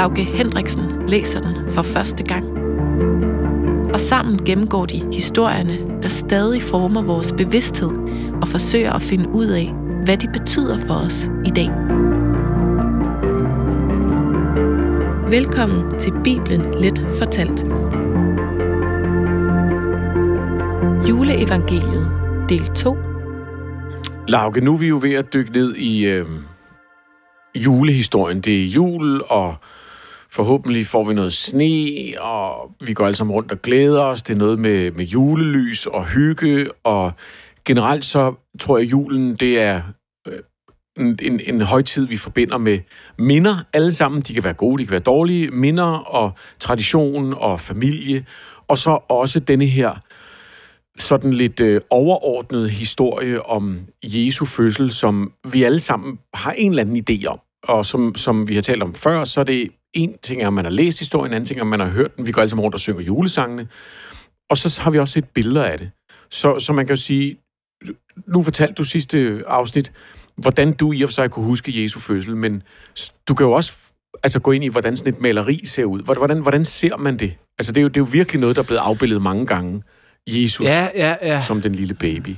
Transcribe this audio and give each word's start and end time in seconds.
Lauke 0.00 0.24
Hendriksen 0.24 1.08
læser 1.08 1.38
den 1.38 1.70
for 1.70 1.82
første 1.82 2.24
gang. 2.24 2.44
Og 3.94 4.00
sammen 4.00 4.44
gennemgår 4.44 4.86
de 4.86 5.12
historierne, 5.12 6.02
der 6.02 6.08
stadig 6.08 6.62
former 6.62 7.02
vores 7.02 7.32
bevidsthed 7.32 7.90
og 8.42 8.48
forsøger 8.48 8.92
at 8.92 9.02
finde 9.02 9.28
ud 9.28 9.46
af, 9.46 9.72
hvad 10.04 10.16
de 10.16 10.28
betyder 10.38 10.78
for 10.86 10.94
os 10.94 11.30
i 11.44 11.50
dag. 11.50 11.70
Velkommen 15.30 15.98
til 15.98 16.12
Bibelen 16.24 16.80
Let 16.80 17.06
Fortalt. 17.18 17.64
Juleevangeliet, 21.08 22.10
del 22.48 22.66
2. 22.74 22.96
Lauke, 24.28 24.60
nu 24.60 24.74
er 24.74 24.78
vi 24.78 24.86
jo 24.86 24.98
ved 25.02 25.14
at 25.14 25.32
dykke 25.32 25.52
ned 25.52 25.74
i 25.74 26.06
øh, 26.06 26.26
julehistorien. 27.54 28.40
Det 28.40 28.64
er 28.64 28.66
jul, 28.66 29.22
og 29.28 29.56
forhåbentlig 30.32 30.86
får 30.86 31.04
vi 31.04 31.14
noget 31.14 31.32
sne, 31.32 32.14
og 32.20 32.70
vi 32.80 32.92
går 32.92 33.04
alle 33.06 33.16
sammen 33.16 33.34
rundt 33.34 33.52
og 33.52 33.62
glæder 33.62 34.02
os. 34.02 34.22
Det 34.22 34.34
er 34.34 34.38
noget 34.38 34.58
med, 34.58 34.90
med 34.90 35.04
julelys 35.04 35.86
og 35.86 36.06
hygge, 36.06 36.70
og 36.84 37.12
generelt 37.64 38.04
så 38.04 38.34
tror 38.60 38.78
jeg, 38.78 38.86
at 38.86 38.92
julen 38.92 39.36
det 39.36 39.60
er 39.60 39.82
øh, 40.28 40.38
en, 40.98 41.18
en, 41.22 41.40
en 41.54 41.60
højtid, 41.60 42.06
vi 42.06 42.16
forbinder 42.16 42.58
med 42.58 42.78
minder. 43.18 43.58
Alle 43.72 43.92
sammen, 43.92 44.20
de 44.20 44.34
kan 44.34 44.44
være 44.44 44.54
gode, 44.54 44.78
de 44.78 44.86
kan 44.86 44.90
være 44.90 45.00
dårlige. 45.00 45.50
Minder 45.50 45.84
og 45.84 46.32
tradition 46.58 47.34
og 47.34 47.60
familie. 47.60 48.26
Og 48.68 48.78
så 48.78 48.90
også 49.08 49.40
denne 49.40 49.66
her 49.66 49.94
sådan 50.98 51.32
lidt 51.32 51.60
øh, 51.60 51.80
overordnet 51.90 52.70
historie 52.70 53.46
om 53.46 53.78
Jesu 54.04 54.44
fødsel, 54.44 54.92
som 54.92 55.32
vi 55.52 55.62
alle 55.62 55.80
sammen 55.80 56.18
har 56.34 56.52
en 56.52 56.70
eller 56.70 56.82
anden 56.82 57.04
idé 57.10 57.26
om. 57.26 57.38
Og 57.62 57.86
som, 57.86 58.14
som 58.14 58.48
vi 58.48 58.54
har 58.54 58.62
talt 58.62 58.82
om 58.82 58.94
før, 58.94 59.24
så 59.24 59.40
er 59.40 59.44
det 59.44 59.70
en 59.94 60.18
ting, 60.22 60.42
at 60.42 60.52
man 60.52 60.64
har 60.64 60.72
læst 60.72 60.98
historien, 60.98 61.30
en 61.30 61.34
anden 61.34 61.46
ting, 61.46 61.60
at 61.60 61.66
man 61.66 61.80
har 61.80 61.88
hørt 61.88 62.16
den. 62.16 62.26
Vi 62.26 62.32
går 62.32 62.42
alle 62.42 62.48
sammen 62.50 62.62
rundt 62.62 62.74
og 62.74 62.80
synger 62.80 63.00
julesangene. 63.00 63.68
Og 64.50 64.58
så 64.58 64.82
har 64.82 64.90
vi 64.90 64.98
også 64.98 65.12
set 65.12 65.28
billeder 65.28 65.64
af 65.64 65.78
det. 65.78 65.90
Så, 66.30 66.58
så 66.58 66.72
man 66.72 66.86
kan 66.86 66.96
jo 66.96 67.00
sige, 67.02 67.38
nu 68.26 68.42
fortalte 68.42 68.74
du 68.74 68.84
sidste 68.84 69.42
afsnit, 69.46 69.92
hvordan 70.36 70.72
du 70.72 70.92
i 70.92 71.02
og 71.02 71.08
for 71.08 71.12
sig 71.12 71.30
kunne 71.30 71.44
huske 71.44 71.82
Jesu 71.82 72.00
fødsel, 72.00 72.36
men 72.36 72.62
du 73.28 73.34
kan 73.34 73.46
jo 73.46 73.52
også 73.52 73.72
altså, 74.22 74.38
gå 74.38 74.50
ind 74.50 74.64
i, 74.64 74.68
hvordan 74.68 74.96
sådan 74.96 75.14
et 75.14 75.20
maleri 75.20 75.66
ser 75.66 75.84
ud. 75.84 76.02
Hvordan, 76.02 76.38
hvordan 76.40 76.64
ser 76.64 76.96
man 76.96 77.18
det? 77.18 77.34
Altså, 77.58 77.72
det 77.72 77.80
er, 77.80 77.82
jo, 77.82 77.88
det 77.88 77.96
er 77.96 78.00
jo 78.00 78.08
virkelig 78.10 78.40
noget, 78.40 78.56
der 78.56 78.62
er 78.62 78.66
blevet 78.66 78.80
afbildet 78.80 79.22
mange 79.22 79.46
gange. 79.46 79.82
Jesus 80.26 80.66
ja, 80.66 80.88
ja, 80.94 81.16
ja. 81.22 81.42
som 81.42 81.62
den 81.62 81.74
lille 81.74 81.94
baby. 81.94 82.36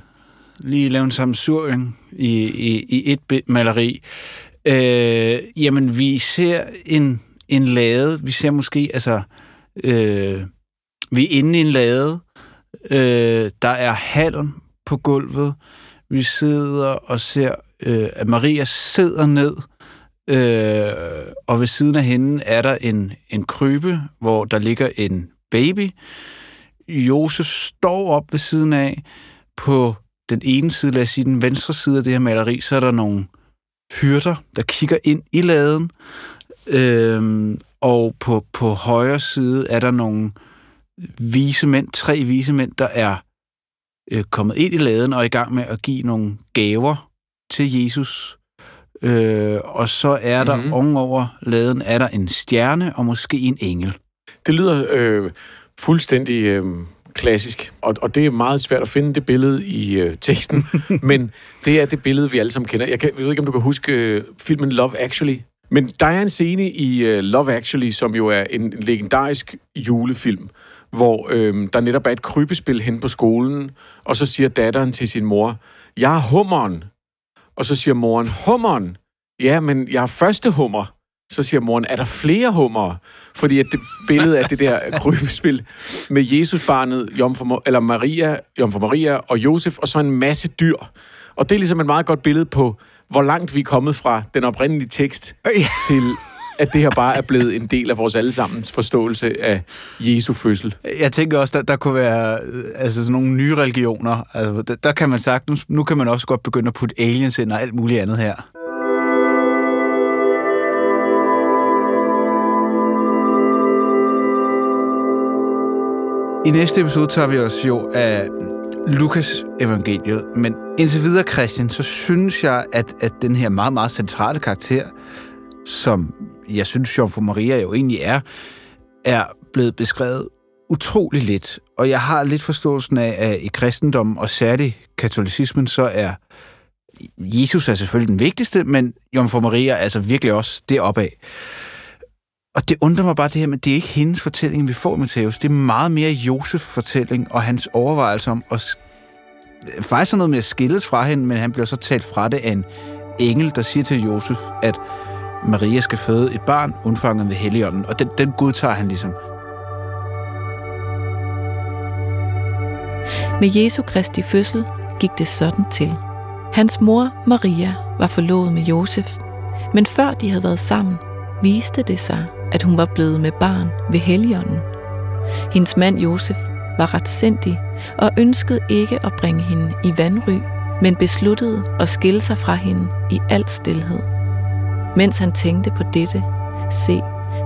Lige 0.59 0.89
lave 0.89 1.05
en 1.05 1.11
sammensuring 1.11 1.99
i, 2.13 2.43
i, 2.45 2.85
i 2.89 3.13
et 3.13 3.49
maleri. 3.49 4.03
Øh, 4.65 5.39
jamen, 5.57 5.99
vi 5.99 6.19
ser 6.19 6.65
en, 6.87 7.21
en 7.49 7.65
lade. 7.65 8.21
Vi 8.23 8.31
ser 8.31 8.51
måske, 8.51 8.91
altså... 8.95 9.23
Øh, 9.85 10.43
vi 11.11 11.25
er 11.25 11.39
inde 11.39 11.59
i 11.59 11.61
en 11.61 11.71
lade. 11.71 12.21
Øh, 12.91 13.51
der 13.63 13.69
er 13.69 13.93
halm 13.93 14.55
på 14.87 14.97
gulvet. 14.97 15.55
Vi 16.11 16.23
sidder 16.23 16.87
og 16.87 17.21
ser, 17.21 17.55
øh, 17.87 18.09
at 18.13 18.29
Maria 18.29 18.65
sidder 18.65 19.27
ned, 19.27 19.57
øh, 20.31 21.33
og 21.47 21.61
ved 21.61 21.67
siden 21.67 21.95
af 21.95 22.05
hende 22.05 22.43
er 22.45 22.63
der 22.63 22.75
en, 22.81 23.13
en 23.31 23.45
krybe, 23.45 24.01
hvor 24.21 24.45
der 24.45 24.59
ligger 24.59 24.89
en 24.97 25.29
baby. 25.51 25.91
Josef 26.89 27.47
står 27.47 28.11
op 28.11 28.25
ved 28.33 28.39
siden 28.39 28.73
af. 28.73 29.03
På 29.57 29.95
den 30.29 30.41
ene 30.45 30.71
side, 30.71 30.93
lad 30.93 31.03
os 31.03 31.09
sige 31.09 31.25
den 31.25 31.43
venstre 31.43 31.75
side 31.75 31.99
af 31.99 32.05
det 32.05 32.13
her 32.13 32.21
maleri, 32.21 32.61
så 32.61 32.77
er 32.77 32.81
der 32.81 32.91
nogle 32.91 33.27
hyrder, 34.01 34.35
der 34.57 34.63
kigger 34.63 34.99
ind 35.05 35.23
i 35.33 35.43
laden. 35.43 35.91
Øhm, 36.67 37.59
og 37.81 38.15
på, 38.21 38.45
på 38.53 38.69
højre 38.69 39.21
side 39.21 39.67
er 39.71 39.81
der 39.81 39.91
nogle 39.91 40.31
vise 41.19 41.67
mænd, 41.67 41.89
tre 41.93 42.25
vise 42.25 42.53
mænd, 42.53 42.73
der 42.79 42.89
er 42.93 43.17
øh, 44.11 44.25
kommet 44.25 44.57
ind 44.57 44.75
i 44.75 44.77
laden 44.77 45.13
og 45.13 45.21
er 45.21 45.25
i 45.25 45.29
gang 45.29 45.55
med 45.55 45.65
at 45.65 45.83
give 45.83 46.03
nogle 46.03 46.39
gaver 46.53 47.11
til 47.51 47.83
Jesus. 47.83 48.39
Øh, 49.03 49.61
og 49.65 49.89
så 49.89 50.19
er 50.23 50.45
der 50.45 50.57
mm-hmm. 50.57 50.73
ovenover 50.73 51.39
laden 51.43 51.83
er 51.83 51.99
der 51.99 52.09
en 52.09 52.29
stjerne 52.29 52.97
og 52.97 53.05
måske 53.05 53.39
en 53.39 53.59
engel. 53.61 53.99
Det 54.47 54.55
lyder 54.55 54.87
øh, 54.91 55.31
fuldstændig 55.81 56.45
øh, 56.45 56.65
klassisk, 57.15 57.73
og, 57.81 57.95
og 58.03 58.15
det 58.15 58.27
er 58.27 58.31
meget 58.31 58.61
svært 58.61 58.83
at 58.83 58.89
finde 58.89 59.15
det 59.15 59.27
billede 59.27 59.67
i 59.67 60.01
øh, 60.01 60.17
teksten, 60.21 60.67
men 61.03 61.33
det 61.65 61.81
er 61.81 61.87
det 61.87 62.03
billede, 62.03 62.31
vi 62.31 62.39
alle 62.39 62.53
sammen 62.53 62.69
kender. 62.69 62.87
Jeg, 62.87 63.01
kan, 63.01 63.11
jeg 63.17 63.25
ved 63.25 63.31
ikke, 63.31 63.41
om 63.41 63.47
du 63.47 63.53
kan 63.53 63.61
huske 63.61 63.93
øh, 63.93 64.25
filmen 64.41 64.73
Love 64.73 64.99
Actually, 64.99 65.39
men 65.73 65.89
der 66.01 66.07
er 66.07 66.23
en 66.23 66.29
scene 66.29 66.71
i 66.71 67.05
øh, 67.05 67.19
Love 67.19 67.53
Actually, 67.53 67.91
som 67.91 68.15
jo 68.15 68.29
er 68.29 68.45
en 68.51 68.71
legendarisk 68.71 69.55
julefilm, 69.77 70.49
hvor 70.91 71.29
øh, 71.31 71.69
der 71.73 71.81
netop 71.81 72.07
er 72.07 72.11
et 72.11 72.23
krybespil 72.23 72.81
hen 72.81 73.01
på 73.01 73.09
skolen, 73.09 73.71
og 74.05 74.17
så 74.17 74.27
siger 74.27 74.49
datteren 74.49 74.93
til 74.93 75.09
sin 75.09 75.25
mor, 75.25 75.57
jeg 75.97 76.17
er 76.17 76.21
hummeren. 76.21 76.85
Og 77.57 77.67
så 77.67 77.77
siger 77.77 77.95
moren, 77.95 78.29
hummeren? 78.47 78.97
Ja, 79.41 79.61
men 79.61 79.89
jeg 79.93 80.03
er 80.03 80.07
første 80.07 80.51
hummer. 80.51 80.95
Så 81.33 81.43
siger 81.43 81.61
moren, 81.61 81.85
er 81.89 81.97
der 81.97 82.05
flere 82.05 82.53
hummer? 82.53 82.95
Fordi 83.35 83.59
at 83.59 83.67
det 83.73 83.81
billede 84.09 84.39
af 84.39 84.45
det 84.45 84.59
der 84.59 84.81
krybespil 85.03 85.67
med 86.11 86.23
Jesusbarnet, 86.23 87.09
Jomfru, 87.19 87.61
eller 87.67 87.81
Maria, 87.81 88.39
Jomfru 88.59 88.79
Maria 88.79 89.17
og 89.17 89.39
Josef, 89.39 89.79
og 89.79 89.89
så 89.89 89.99
en 89.99 90.11
masse 90.11 90.49
dyr. 90.49 90.77
Og 91.37 91.49
det 91.49 91.55
er 91.55 91.59
ligesom 91.59 91.81
et 91.81 91.87
meget 91.87 92.07
godt 92.07 92.23
billede 92.23 92.45
på, 92.45 92.77
hvor 93.13 93.23
langt 93.23 93.55
vi 93.55 93.61
er 93.61 93.65
kommet 93.65 93.95
fra 93.95 94.23
den 94.35 94.45
oprindelige 94.45 94.89
tekst 94.89 95.35
til 95.89 96.03
at 96.59 96.73
det 96.73 96.81
her 96.81 96.91
bare 96.91 97.17
er 97.17 97.23
blevet 97.23 97.57
en 97.57 97.67
del 97.67 97.91
af 97.91 97.99
vores 97.99 98.15
allesammens 98.15 98.73
forståelse 98.73 99.43
af 99.43 99.63
Jesu 100.01 100.33
fødsel. 100.33 100.75
Jeg 101.01 101.13
tænker 101.13 101.39
også, 101.39 101.59
der, 101.59 101.65
der 101.65 101.77
kunne 101.77 101.95
være 101.95 102.39
altså 102.77 103.03
sådan 103.03 103.13
nogle 103.13 103.29
nye 103.29 103.55
religioner. 103.55 104.23
Altså, 104.35 104.63
der, 104.63 104.75
der 104.75 104.93
kan 104.93 105.09
man 105.09 105.19
sagtens, 105.19 105.69
nu 105.69 105.85
kan 105.85 105.99
man 105.99 106.09
også 106.09 106.27
godt 106.27 106.43
begynde 106.43 106.69
at 106.69 106.75
putte 106.75 106.95
aliens 106.99 107.39
ind 107.39 107.53
og 107.53 107.63
alt 107.63 107.75
muligt 107.75 108.01
andet 108.01 108.19
her. 108.19 108.35
I 116.47 116.51
næste 116.51 116.81
episode 116.81 117.07
tager 117.07 117.29
vi 117.29 117.39
os 117.39 117.67
jo 117.67 117.91
af 117.95 118.29
Lukas 118.87 119.45
evangeliet, 119.61 120.25
men 120.37 120.55
indtil 120.79 121.03
videre, 121.03 121.25
Christian, 121.33 121.69
så 121.69 121.83
synes 121.83 122.45
jeg, 122.45 122.65
at, 122.73 122.95
at 123.01 123.13
den 123.23 123.37
her 123.37 123.49
meget, 123.49 123.73
meget 123.73 123.91
centrale 123.91 124.39
karakter, 124.39 124.85
som 125.67 126.15
jeg 126.51 126.67
synes, 126.67 126.99
Jomfru 126.99 127.21
Maria 127.21 127.61
jo 127.61 127.75
egentlig 127.75 127.99
er, 128.01 128.21
er 129.05 129.25
blevet 129.53 129.77
beskrevet 129.77 130.29
utrolig 130.71 131.23
lidt. 131.23 131.61
Og 131.79 131.89
jeg 131.89 132.01
har 132.01 132.25
lidt 132.25 132.43
forståelsen 132.43 132.99
af, 132.99 133.15
at 133.19 133.39
i 133.41 133.49
kristendommen, 133.53 134.19
og 134.19 134.31
særligt 134.31 134.75
katolicismen, 134.99 135.67
så 135.67 135.83
er 135.83 136.15
Jesus 137.19 137.69
er 137.69 137.75
selvfølgelig 137.75 138.09
den 138.09 138.21
vigtigste, 138.21 138.65
men 138.65 138.95
Jomfru 139.17 139.41
Maria 139.41 139.73
er 139.73 139.77
altså 139.77 140.01
virkelig 140.01 140.33
også 140.33 140.63
deroppe 140.69 141.01
af. 141.01 141.19
Og 142.55 142.69
det 142.69 142.77
undrer 142.81 143.05
mig 143.05 143.17
bare 143.17 143.29
det 143.29 143.41
her, 143.41 143.47
men 143.47 143.59
det 143.59 143.71
er 143.71 143.75
ikke 143.75 143.89
hendes 143.89 144.21
fortælling, 144.21 144.69
vi 144.69 144.73
får, 144.73 144.97
i 144.97 144.99
Matthæus. 144.99 145.39
Det 145.39 145.49
er 145.49 145.53
meget 145.53 145.91
mere 145.91 146.11
Josefs 146.11 146.65
fortælling 146.65 147.33
og 147.33 147.43
hans 147.43 147.69
overvejelse 147.73 148.31
om 148.31 148.45
at 148.51 148.77
faktisk 149.81 150.13
er 150.13 150.17
noget 150.17 150.31
med 150.31 150.39
at 150.39 150.45
skilles 150.45 150.87
fra 150.87 151.03
hende, 151.03 151.27
men 151.27 151.39
han 151.39 151.53
bliver 151.53 151.67
så 151.67 151.77
talt 151.77 152.05
fra 152.05 152.29
det 152.29 152.39
af 152.39 152.53
en 152.53 152.65
engel, 153.19 153.53
der 153.55 153.63
siger 153.63 153.85
til 153.85 154.03
Josef, 154.03 154.39
at 154.63 154.79
Maria 155.49 155.81
skal 155.81 155.99
føde 155.99 156.35
et 156.35 156.41
barn 156.41 156.75
undfanget 156.85 157.29
ved 157.29 157.37
Helligånden, 157.37 157.87
og 157.87 157.99
den, 157.99 158.09
den 158.19 158.33
godtager 158.39 158.75
han 158.75 158.89
ligesom. 158.89 159.11
Med 163.41 163.51
Jesu 163.55 163.83
Kristi 163.83 164.23
fødsel 164.23 164.65
gik 165.01 165.11
det 165.19 165.29
sådan 165.29 165.65
til. 165.71 165.95
Hans 166.53 166.81
mor, 166.81 167.15
Maria, 167.27 167.75
var 167.99 168.07
forlovet 168.07 168.53
med 168.53 168.63
Josef, 168.63 169.19
men 169.75 169.87
før 169.87 170.15
de 170.15 170.31
havde 170.31 170.45
været 170.45 170.61
sammen, 170.61 170.97
viste 171.43 171.83
det 171.83 172.01
sig, 172.01 172.27
at 172.53 172.63
hun 172.63 172.79
var 172.79 172.89
blevet 172.95 173.21
med 173.21 173.33
barn 173.41 173.71
ved 173.91 174.01
helgenen. 174.01 174.59
Hendes 175.53 175.77
mand 175.77 175.99
Josef 175.99 176.37
var 176.79 176.95
ret 176.95 177.09
sindig 177.09 177.61
og 177.99 178.11
ønskede 178.19 178.61
ikke 178.69 179.07
at 179.07 179.13
bringe 179.13 179.43
hende 179.43 179.73
i 179.85 179.93
vandry, 179.99 180.39
men 180.83 180.97
besluttede 180.97 181.63
at 181.81 181.89
skille 181.89 182.21
sig 182.21 182.39
fra 182.39 182.55
hende 182.55 182.89
i 183.11 183.21
al 183.31 183.49
stilhed. 183.49 184.01
Mens 184.97 185.19
han 185.19 185.33
tænkte 185.33 185.71
på 185.71 185.83
dette, 185.95 186.23
se, 186.71 186.97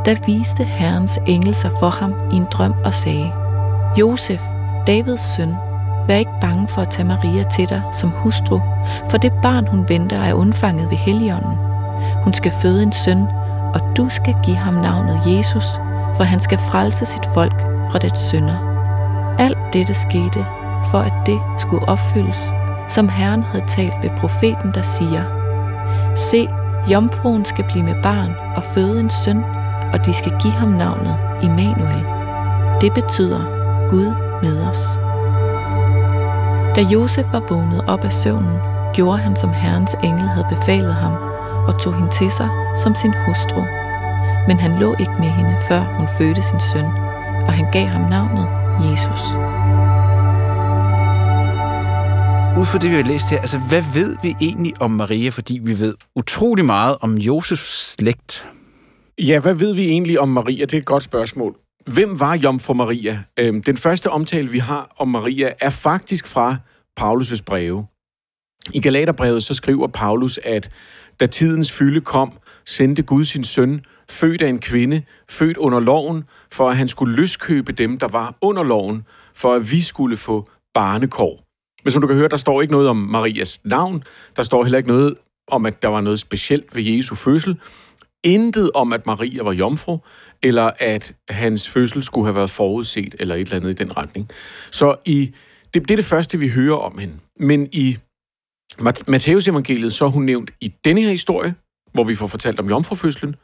der 0.05 0.15
viste 0.27 0.65
Herrens 0.65 1.19
engel 1.27 1.55
sig 1.55 1.71
for 1.81 1.91
ham 1.91 2.15
i 2.33 2.37
en 2.37 2.47
drøm 2.53 2.75
og 2.85 2.95
sagde, 2.95 3.33
Josef, 3.99 4.43
Davids 4.87 5.37
søn, 5.37 5.55
vær 6.09 6.17
ikke 6.17 6.41
bange 6.41 6.69
for 6.69 6.83
at 6.83 6.91
tage 6.91 7.09
Maria 7.09 7.43
til 7.43 7.69
dig 7.69 7.83
som 7.93 8.11
hustru, 8.11 8.61
for 9.11 9.19
det 9.19 9.33
barn, 9.43 9.67
hun 9.67 9.89
venter, 9.89 10.21
er 10.21 10.35
undfanget 10.35 10.91
ved 10.91 10.97
Helligånden. 10.97 11.59
Hun 12.25 12.35
skal 12.35 12.53
føde 12.63 12.83
en 12.83 12.93
søn, 12.93 13.27
og 13.75 13.81
du 13.97 14.09
skal 14.09 14.35
give 14.45 14.57
ham 14.57 14.75
navnet 14.75 15.21
Jesus, 15.27 15.67
for 16.17 16.25
han 16.25 16.41
skal 16.41 16.59
frelse 16.59 17.07
sit 17.07 17.27
folk 17.35 17.61
fra 17.91 17.99
dets 17.99 18.21
synder. 18.21 18.59
Alt 19.39 19.59
dette 19.73 19.95
skete, 19.95 20.47
for 20.91 20.99
at 20.99 21.13
det 21.27 21.41
skulle 21.59 21.89
opfyldes, 21.89 22.53
som 22.89 23.09
Herren 23.09 23.43
havde 23.43 23.65
talt 23.69 23.95
ved 24.03 24.11
profeten, 24.17 24.75
der 24.75 24.83
siger, 24.83 25.25
Se, 26.15 26.49
jomfruen 26.91 27.45
skal 27.45 27.65
blive 27.65 27.85
med 27.85 28.03
barn 28.03 28.35
og 28.57 28.65
føde 28.65 29.01
en 29.01 29.11
søn, 29.11 29.45
og 29.93 30.07
de 30.07 30.13
skal 30.15 30.33
give 30.41 30.53
ham 30.53 30.69
navnet 30.69 31.17
Immanuel. 31.43 32.05
Det 32.81 32.95
betyder 32.95 33.41
Gud 33.91 34.15
med 34.43 34.63
os. 34.63 34.99
Da 36.77 36.83
Josef 36.93 37.27
var 37.33 37.43
vågnet 37.49 37.85
op 37.87 38.05
af 38.05 38.13
søvnen, 38.13 38.59
gjorde 38.95 39.19
han, 39.19 39.37
som 39.37 39.53
Herrens 39.53 39.97
engel 40.03 40.29
havde 40.29 40.47
befalet 40.51 40.95
ham, 40.95 41.13
og 41.69 41.81
tog 41.81 41.95
hende 41.95 42.11
til 42.11 42.31
sig 42.31 42.49
som 42.83 42.95
sin 42.95 43.15
hustru. 43.27 43.63
Men 44.49 44.57
han 44.59 44.79
lå 44.79 44.97
ikke 45.01 45.17
med 45.19 45.29
hende, 45.39 45.57
før 45.69 45.81
hun 45.99 46.09
fødte 46.19 46.43
sin 46.43 46.61
søn, 46.61 46.85
og 47.47 47.53
han 47.53 47.67
gav 47.73 47.87
ham 47.87 48.11
navnet 48.11 48.47
Jesus. 48.87 49.23
Ud 52.61 52.67
fra 52.67 52.79
det, 52.79 52.91
vi 52.91 52.97
har 52.97 53.05
læst 53.05 53.31
her, 53.31 53.39
altså 53.39 53.59
hvad 53.59 53.83
ved 53.95 54.17
vi 54.23 54.35
egentlig 54.41 54.73
om 54.81 54.91
Maria? 54.91 55.31
Fordi 55.31 55.61
vi 55.63 55.81
ved 55.81 55.95
utrolig 56.15 56.65
meget 56.65 56.97
om 57.01 57.15
Josefs 57.15 57.93
slægt. 57.93 58.49
Ja, 59.19 59.39
hvad 59.39 59.55
ved 59.55 59.75
vi 59.75 59.89
egentlig 59.89 60.21
om 60.21 60.29
Maria? 60.29 60.65
Det 60.65 60.75
er 60.75 60.79
et 60.79 60.85
godt 60.85 61.03
spørgsmål. 61.03 61.57
Hvem 61.95 62.21
var 62.21 62.37
Jomfru 62.37 62.75
Maria? 62.75 63.23
Øhm, 63.39 63.63
den 63.63 63.77
første 63.77 64.11
omtale, 64.11 64.49
vi 64.49 64.59
har 64.59 64.95
om 64.99 65.09
Maria, 65.09 65.53
er 65.61 65.71
faktisk 65.71 66.27
fra 66.27 66.57
Paulus' 67.01 67.43
breve. 67.47 67.87
I 68.75 68.81
Galaterbrevet 68.81 69.43
så 69.43 69.55
skriver 69.55 69.87
Paulus, 69.87 70.39
at 70.45 70.71
da 71.21 71.27
tidens 71.27 71.73
fylde 71.73 72.01
kom, 72.01 72.33
sendte 72.65 73.03
Gud 73.03 73.25
sin 73.25 73.45
søn, 73.45 73.85
født 74.11 74.43
af 74.43 74.49
en 74.49 74.59
kvinde, 74.59 75.03
født 75.29 75.57
under 75.57 75.81
loven, 75.81 76.25
for 76.53 76.71
at 76.71 76.77
han 76.77 76.89
skulle 76.89 77.17
løskøbe 77.17 77.73
dem, 77.73 77.99
der 77.99 78.09
var 78.09 78.35
under 78.41 78.63
loven, 78.63 79.07
for 79.35 79.55
at 79.55 79.73
vi 79.73 79.81
skulle 79.81 80.17
få 80.17 80.49
barnekår. 80.75 81.43
Men 81.85 81.91
som 81.91 82.01
du 82.03 82.07
kan 82.07 82.17
høre, 82.17 82.29
der 82.29 82.37
står 82.37 82.63
ikke 82.63 82.73
noget 82.73 82.89
om 82.89 82.97
Marias 82.97 83.61
navn. 83.65 84.05
Der 84.37 84.43
står 84.43 84.65
heller 84.65 84.79
ikke 84.79 84.89
noget 84.89 85.15
om, 85.49 85.67
at 85.67 85.83
der 85.83 85.89
var 85.89 86.01
noget 86.01 86.19
specielt 86.19 86.77
ved 86.77 86.83
Jesu 86.83 87.15
fødsel. 87.15 87.61
Intet 88.25 88.71
om, 88.75 88.93
at 88.93 89.07
Maria 89.07 89.43
var 89.43 89.53
jomfru, 89.53 89.99
eller 90.43 90.71
at 90.79 91.15
hans 91.29 91.69
fødsel 91.69 92.03
skulle 92.03 92.27
have 92.27 92.35
været 92.35 92.51
forudset, 92.51 93.15
eller 93.19 93.35
et 93.35 93.41
eller 93.41 93.57
andet 93.57 93.71
i 93.71 93.85
den 93.85 93.97
retning. 93.97 94.31
Så 94.71 94.97
i, 95.05 95.35
det, 95.75 95.83
det 95.83 95.91
er 95.91 95.97
det 95.97 96.05
første, 96.05 96.39
vi 96.39 96.49
hører 96.49 96.77
om 96.77 96.99
hende. 96.99 97.15
Men 97.41 97.69
i 97.73 97.99
Matteus 99.07 99.49
evangeliet, 99.49 99.93
så 99.93 100.05
er 100.05 100.09
hun 100.09 100.25
nævnt 100.25 100.51
i 100.61 100.75
denne 100.85 101.01
her 101.01 101.11
historie, 101.11 101.55
hvor 101.93 102.05
vi 102.05 102.15
får 102.15 102.27
fortalt 102.27 102.61
om 102.61 102.69
jomfrufødslen, 102.69 103.37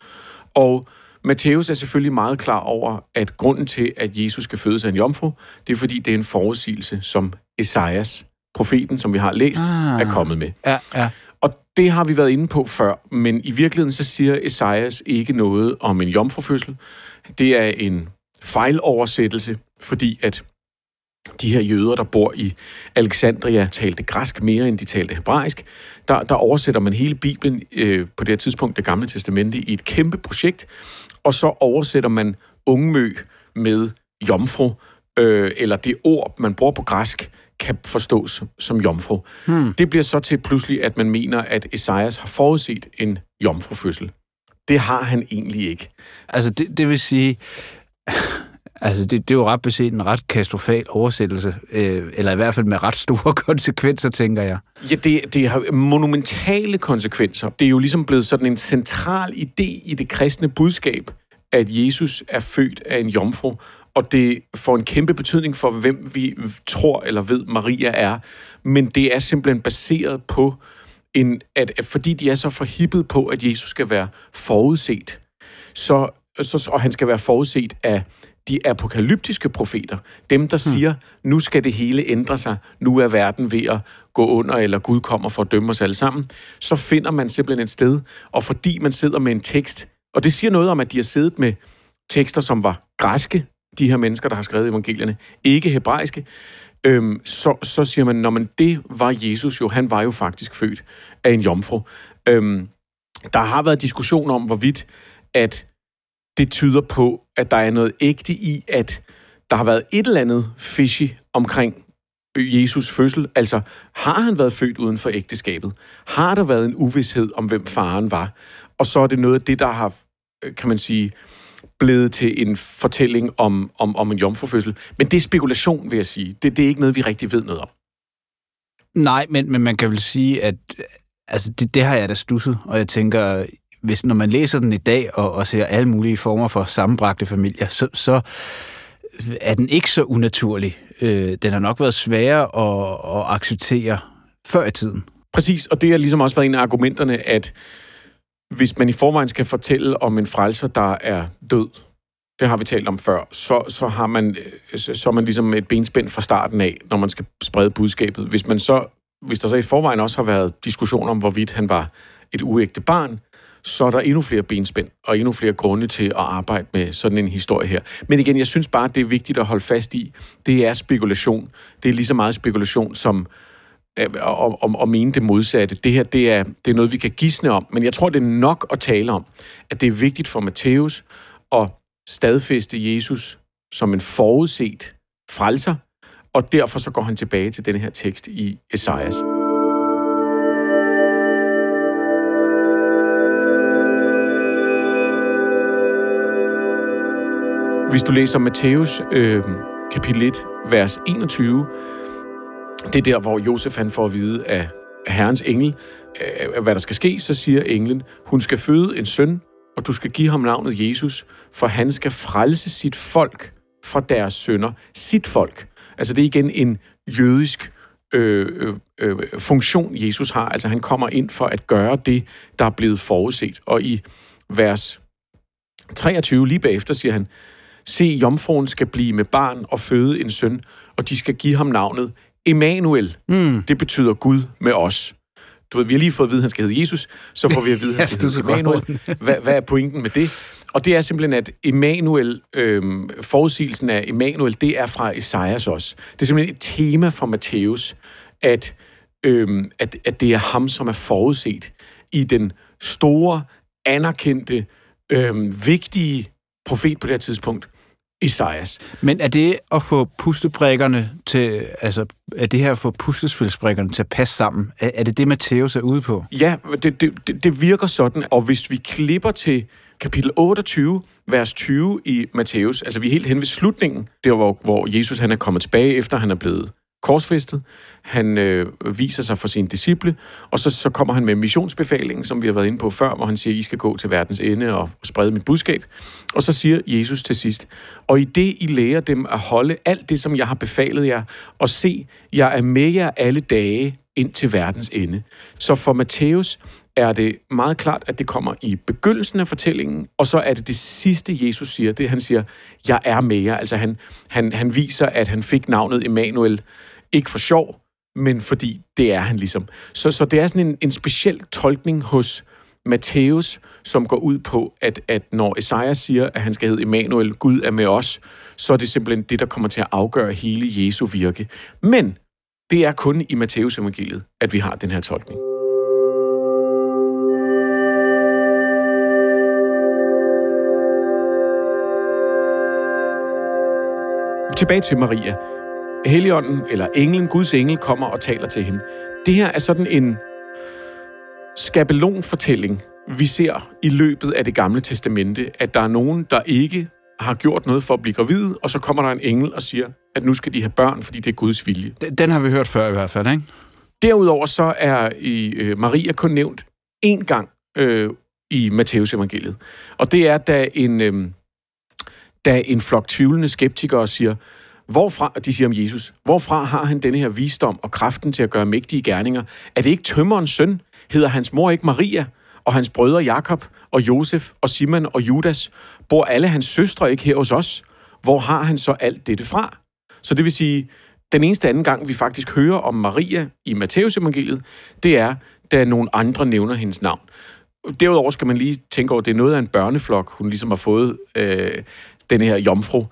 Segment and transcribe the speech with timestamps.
[0.55, 0.89] og
[1.25, 4.97] Matthæus er selvfølgelig meget klar over, at grunden til, at Jesus skal fødes af en
[4.97, 5.33] jomfru,
[5.67, 10.01] det er fordi, det er en forudsigelse, som Esajas, profeten, som vi har læst, ah.
[10.01, 10.51] er kommet med.
[10.67, 11.11] Ja, ja.
[11.41, 15.33] Og det har vi været inde på før, men i virkeligheden så siger Esajas ikke
[15.33, 16.77] noget om en jomfrufødsel.
[17.39, 18.09] Det er en
[18.43, 20.45] fejloversættelse, fordi at
[21.41, 22.55] de her jøder, der bor i
[22.95, 25.65] Alexandria, talte græsk mere, end de talte hebraisk.
[26.09, 29.73] Der, der oversætter man hele Bibelen øh, på det her tidspunkt, det gamle testamente, i
[29.73, 30.67] et kæmpe projekt,
[31.25, 32.37] og så oversætter man
[32.67, 33.15] ungmø
[33.57, 33.91] med
[34.29, 34.73] jomfru,
[35.19, 37.31] øh, eller det ord, man bruger på græsk,
[37.61, 39.21] kan forstås som jomfru.
[39.47, 39.73] Hmm.
[39.73, 44.11] Det bliver så til pludselig, at man mener, at Esajas har forudset en jomfrufødsel.
[44.69, 45.91] Det har han egentlig ikke.
[46.29, 47.39] Altså, det, det vil sige...
[48.85, 52.55] Altså, det, det er jo ret beset en ret katastrofal oversættelse, øh, eller i hvert
[52.55, 54.59] fald med ret store konsekvenser, tænker jeg.
[54.91, 57.49] Ja, det, det har monumentale konsekvenser.
[57.49, 61.11] Det er jo ligesom blevet sådan en central idé i det kristne budskab,
[61.53, 63.55] at Jesus er født af en jomfru,
[63.95, 66.35] og det får en kæmpe betydning for, hvem vi
[66.67, 68.19] tror eller ved, Maria er.
[68.63, 70.55] Men det er simpelthen baseret på,
[71.15, 75.21] en, at, at fordi de er så forhippet på, at Jesus skal være forudset,
[75.75, 76.09] så,
[76.43, 78.03] så, og han skal være forudset af
[78.49, 79.99] de apokalyptiske profeter,
[80.31, 80.73] dem der hmm.
[80.73, 80.95] siger,
[81.25, 83.79] nu skal det hele ændre sig, nu er verden ved at
[84.15, 86.31] gå under, eller Gud kommer for at dømme os alle sammen,
[86.61, 88.01] så finder man simpelthen et sted,
[88.33, 91.03] og fordi man sidder med en tekst, og det siger noget om, at de har
[91.03, 91.53] siddet med
[92.11, 93.47] tekster, som var græske,
[93.79, 96.27] de her mennesker, der har skrevet evangelierne, ikke hebraiske,
[96.87, 100.55] øhm, så, så siger man, når man det var Jesus jo, han var jo faktisk
[100.55, 100.85] født
[101.25, 101.81] af en jomfru.
[102.29, 102.69] Øhm,
[103.33, 104.87] der har været diskussion om, hvorvidt
[105.35, 105.67] at
[106.37, 109.03] det tyder på, at der er noget ægte i, at
[109.51, 111.85] der har været et eller andet fishy omkring
[112.37, 113.29] Jesus fødsel.
[113.35, 113.61] Altså,
[113.95, 115.73] har han været født uden for ægteskabet?
[116.07, 118.35] Har der været en uvidshed om, hvem faren var?
[118.79, 119.95] Og så er det noget af det, der har,
[120.45, 121.13] øh, kan man sige,
[121.79, 124.77] blevet til en fortælling om, om, om en jomfrufødsel.
[124.99, 126.37] Men det er spekulation, vil jeg sige.
[126.43, 127.69] Det, det er ikke noget, vi rigtig ved noget om.
[128.97, 130.85] Nej, men, men man kan vel sige, at øh,
[131.29, 133.47] altså, det, det har jeg da stusset, og jeg tænker,
[133.83, 137.27] hvis, når man læser den i dag og, og ser alle mulige former for sammenbragte
[137.27, 138.21] familier, så, så
[139.41, 140.79] er den ikke så unaturlig.
[141.01, 143.99] Øh, den har nok været sværere at, at acceptere
[144.47, 145.05] før i tiden.
[145.33, 147.53] Præcis, og det har ligesom også været en af argumenterne, at
[148.57, 151.69] hvis man i forvejen skal fortælle om en frelser, der er død,
[152.41, 154.37] det har vi talt om før, så, så har man
[154.73, 157.71] øh, så, så er man ligesom et benspænd fra starten af, når man skal sprede
[157.71, 158.29] budskabet.
[158.29, 158.87] Hvis man så
[159.23, 161.91] hvis der så i forvejen også har været diskussion om, hvorvidt han var
[162.33, 163.21] et uægte barn,
[163.65, 167.19] så er der endnu flere benspænd og endnu flere grunde til at arbejde med sådan
[167.19, 167.81] en historie her.
[168.09, 170.13] Men igen, jeg synes bare, det er vigtigt at holde fast i,
[170.47, 171.51] det er spekulation.
[171.83, 173.27] Det er lige så meget spekulation som
[173.99, 175.75] øh, og, og, og mene det modsatte.
[175.75, 178.23] Det her, det er, det er noget, vi kan gisne om, men jeg tror, det
[178.23, 179.25] er nok at tale om,
[179.71, 181.05] at det er vigtigt for Matthæus
[181.53, 181.71] at
[182.09, 183.39] stadfæste Jesus
[183.75, 184.95] som en forudset
[185.31, 185.75] frelser,
[186.35, 189.32] og derfor så går han tilbage til den her tekst i Esajas.
[197.93, 199.43] Hvis du læser Matthæus øh,
[199.93, 200.35] kapitel 1,
[200.71, 201.67] vers 21,
[202.87, 204.69] det er der, hvor Josef han får at vide af
[205.07, 205.75] herrens engel,
[206.21, 209.41] øh, hvad der skal ske, så siger englen, hun skal føde en søn,
[209.77, 213.53] og du skal give ham navnet Jesus, for han skal frelse sit folk
[213.85, 214.73] fra deres sønder.
[214.95, 215.69] Sit folk.
[215.99, 216.79] Altså det er igen en
[217.19, 217.73] jødisk
[218.15, 220.49] øh, øh, øh, funktion, Jesus har.
[220.49, 222.25] Altså han kommer ind for at gøre det,
[222.59, 223.61] der er blevet forudset.
[223.67, 224.03] Og i
[224.51, 225.01] vers
[225.97, 227.29] 23 lige bagefter siger han,
[227.85, 230.61] Se, jomfruen skal blive med barn og føde en søn,
[230.97, 232.13] og de skal give ham navnet
[232.47, 233.17] Emmanuel.
[233.29, 233.63] Mm.
[233.63, 235.15] Det betyder Gud med os.
[235.73, 237.61] Du ved, vi har lige fået at vide, at han skal hedde Jesus, så får
[237.61, 239.01] vi at vide, at han skal hedde Emmanuel.
[239.21, 240.31] Hvad, hvad er pointen med det?
[240.75, 242.83] Og det er simpelthen, at Emmanuel, øh,
[243.21, 245.95] forudsigelsen af Emmanuel, det er fra Esajas også.
[246.13, 247.97] Det er simpelthen et tema for Matthæus,
[248.43, 248.75] at,
[249.25, 251.73] øh, at, at det er ham, som er forudset
[252.13, 253.43] i den store,
[253.87, 254.67] anerkendte,
[255.13, 256.31] øh, vigtige
[256.65, 257.69] profet på det her tidspunkt,
[258.23, 258.79] Isaias.
[259.01, 264.03] Men er det at få pustebrikkerne til, altså er det her at få puslespilsbrikkerne til
[264.03, 266.25] at passe sammen, er, er det det, Matthæus er ude på?
[266.33, 269.65] Ja, det, det, det virker sådan, og hvis vi klipper til
[270.01, 274.59] kapitel 28, vers 20 i Matthæus, altså vi er helt hen ved slutningen, det hvor,
[274.65, 276.71] hvor Jesus han er kommet tilbage, efter han er blevet
[277.03, 277.63] korsfæstet.
[278.03, 278.67] Han øh,
[278.99, 280.17] viser sig for sine disciple,
[280.51, 283.27] og så, så kommer han med missionsbefalingen, som vi har været inde på før, hvor
[283.27, 285.85] han siger, I skal gå til verdens ende og, sprede mit budskab.
[286.35, 287.69] Og så siger Jesus til sidst,
[288.07, 291.23] og i det I lærer dem at holde alt det, som jeg har befalet jer,
[291.59, 295.23] og se, jeg er med jer alle dage ind til verdens ende.
[295.59, 296.59] Så for Matthæus
[296.97, 300.67] er det meget klart, at det kommer i begyndelsen af fortællingen, og så er det
[300.69, 302.43] det sidste, Jesus siger, det han siger,
[302.89, 303.57] jeg er med jer.
[303.57, 303.97] Altså han,
[304.29, 306.61] han, han viser, at han fik navnet Emmanuel,
[307.13, 307.81] ikke for sjov,
[308.17, 309.69] men fordi det er han ligesom.
[309.93, 312.45] Så, så det er sådan en, en speciel tolkning hos
[312.87, 317.35] Matthæus, som går ud på, at, at når Esajas siger, at han skal hedde Emanuel,
[317.35, 318.21] Gud er med os,
[318.57, 321.49] så er det simpelthen det, der kommer til at afgøre hele Jesu virke.
[321.83, 322.19] Men
[322.71, 325.41] det er kun i Matthæus evangeliet, at vi har den her tolkning.
[334.57, 335.37] Tilbage til Maria.
[336.07, 338.81] Helligånden, eller englen, Guds engel, kommer og taler til hende.
[339.27, 340.17] Det her er sådan en
[341.57, 342.83] skabelonfortælling,
[343.19, 346.89] vi ser i løbet af det gamle testamente, at der er nogen, der ikke
[347.21, 349.89] har gjort noget for at blive gravid, og så kommer der en engel og siger,
[350.17, 351.95] at nu skal de have børn, fordi det er Guds vilje.
[352.01, 353.43] Den, den har vi hørt før i hvert fald, ikke?
[354.03, 356.67] Derudover så er i øh, Maria kun nævnt
[357.07, 358.11] én gang øh,
[358.51, 359.57] i Matteus evangeliet.
[359.99, 361.31] Og det er, da en, øh,
[362.45, 364.35] da en flok tvivlende skeptikere siger,
[364.93, 368.51] Hvorfra, de siger om Jesus, hvorfra har han denne her visdom og kraften til at
[368.51, 369.43] gøre mægtige gerninger?
[369.77, 370.81] Er det ikke tømmerens søn?
[371.11, 372.25] Hedder hans mor ikke Maria?
[372.65, 375.71] Og hans brødre Jakob og Josef og Simon og Judas?
[376.09, 377.83] Bor alle hans søstre ikke her hos os?
[378.23, 379.79] Hvor har han så alt dette fra?
[380.23, 380.89] Så det vil sige,
[381.33, 384.63] den eneste anden gang, vi faktisk hører om Maria i Matteus evangeliet,
[385.03, 385.35] det er,
[385.73, 387.21] da nogle andre nævner hendes navn.
[388.01, 390.69] Derudover skal man lige tænke over, at det er noget af en børneflok, hun ligesom
[390.69, 391.83] har fået øh,
[392.31, 393.05] den her jomfru.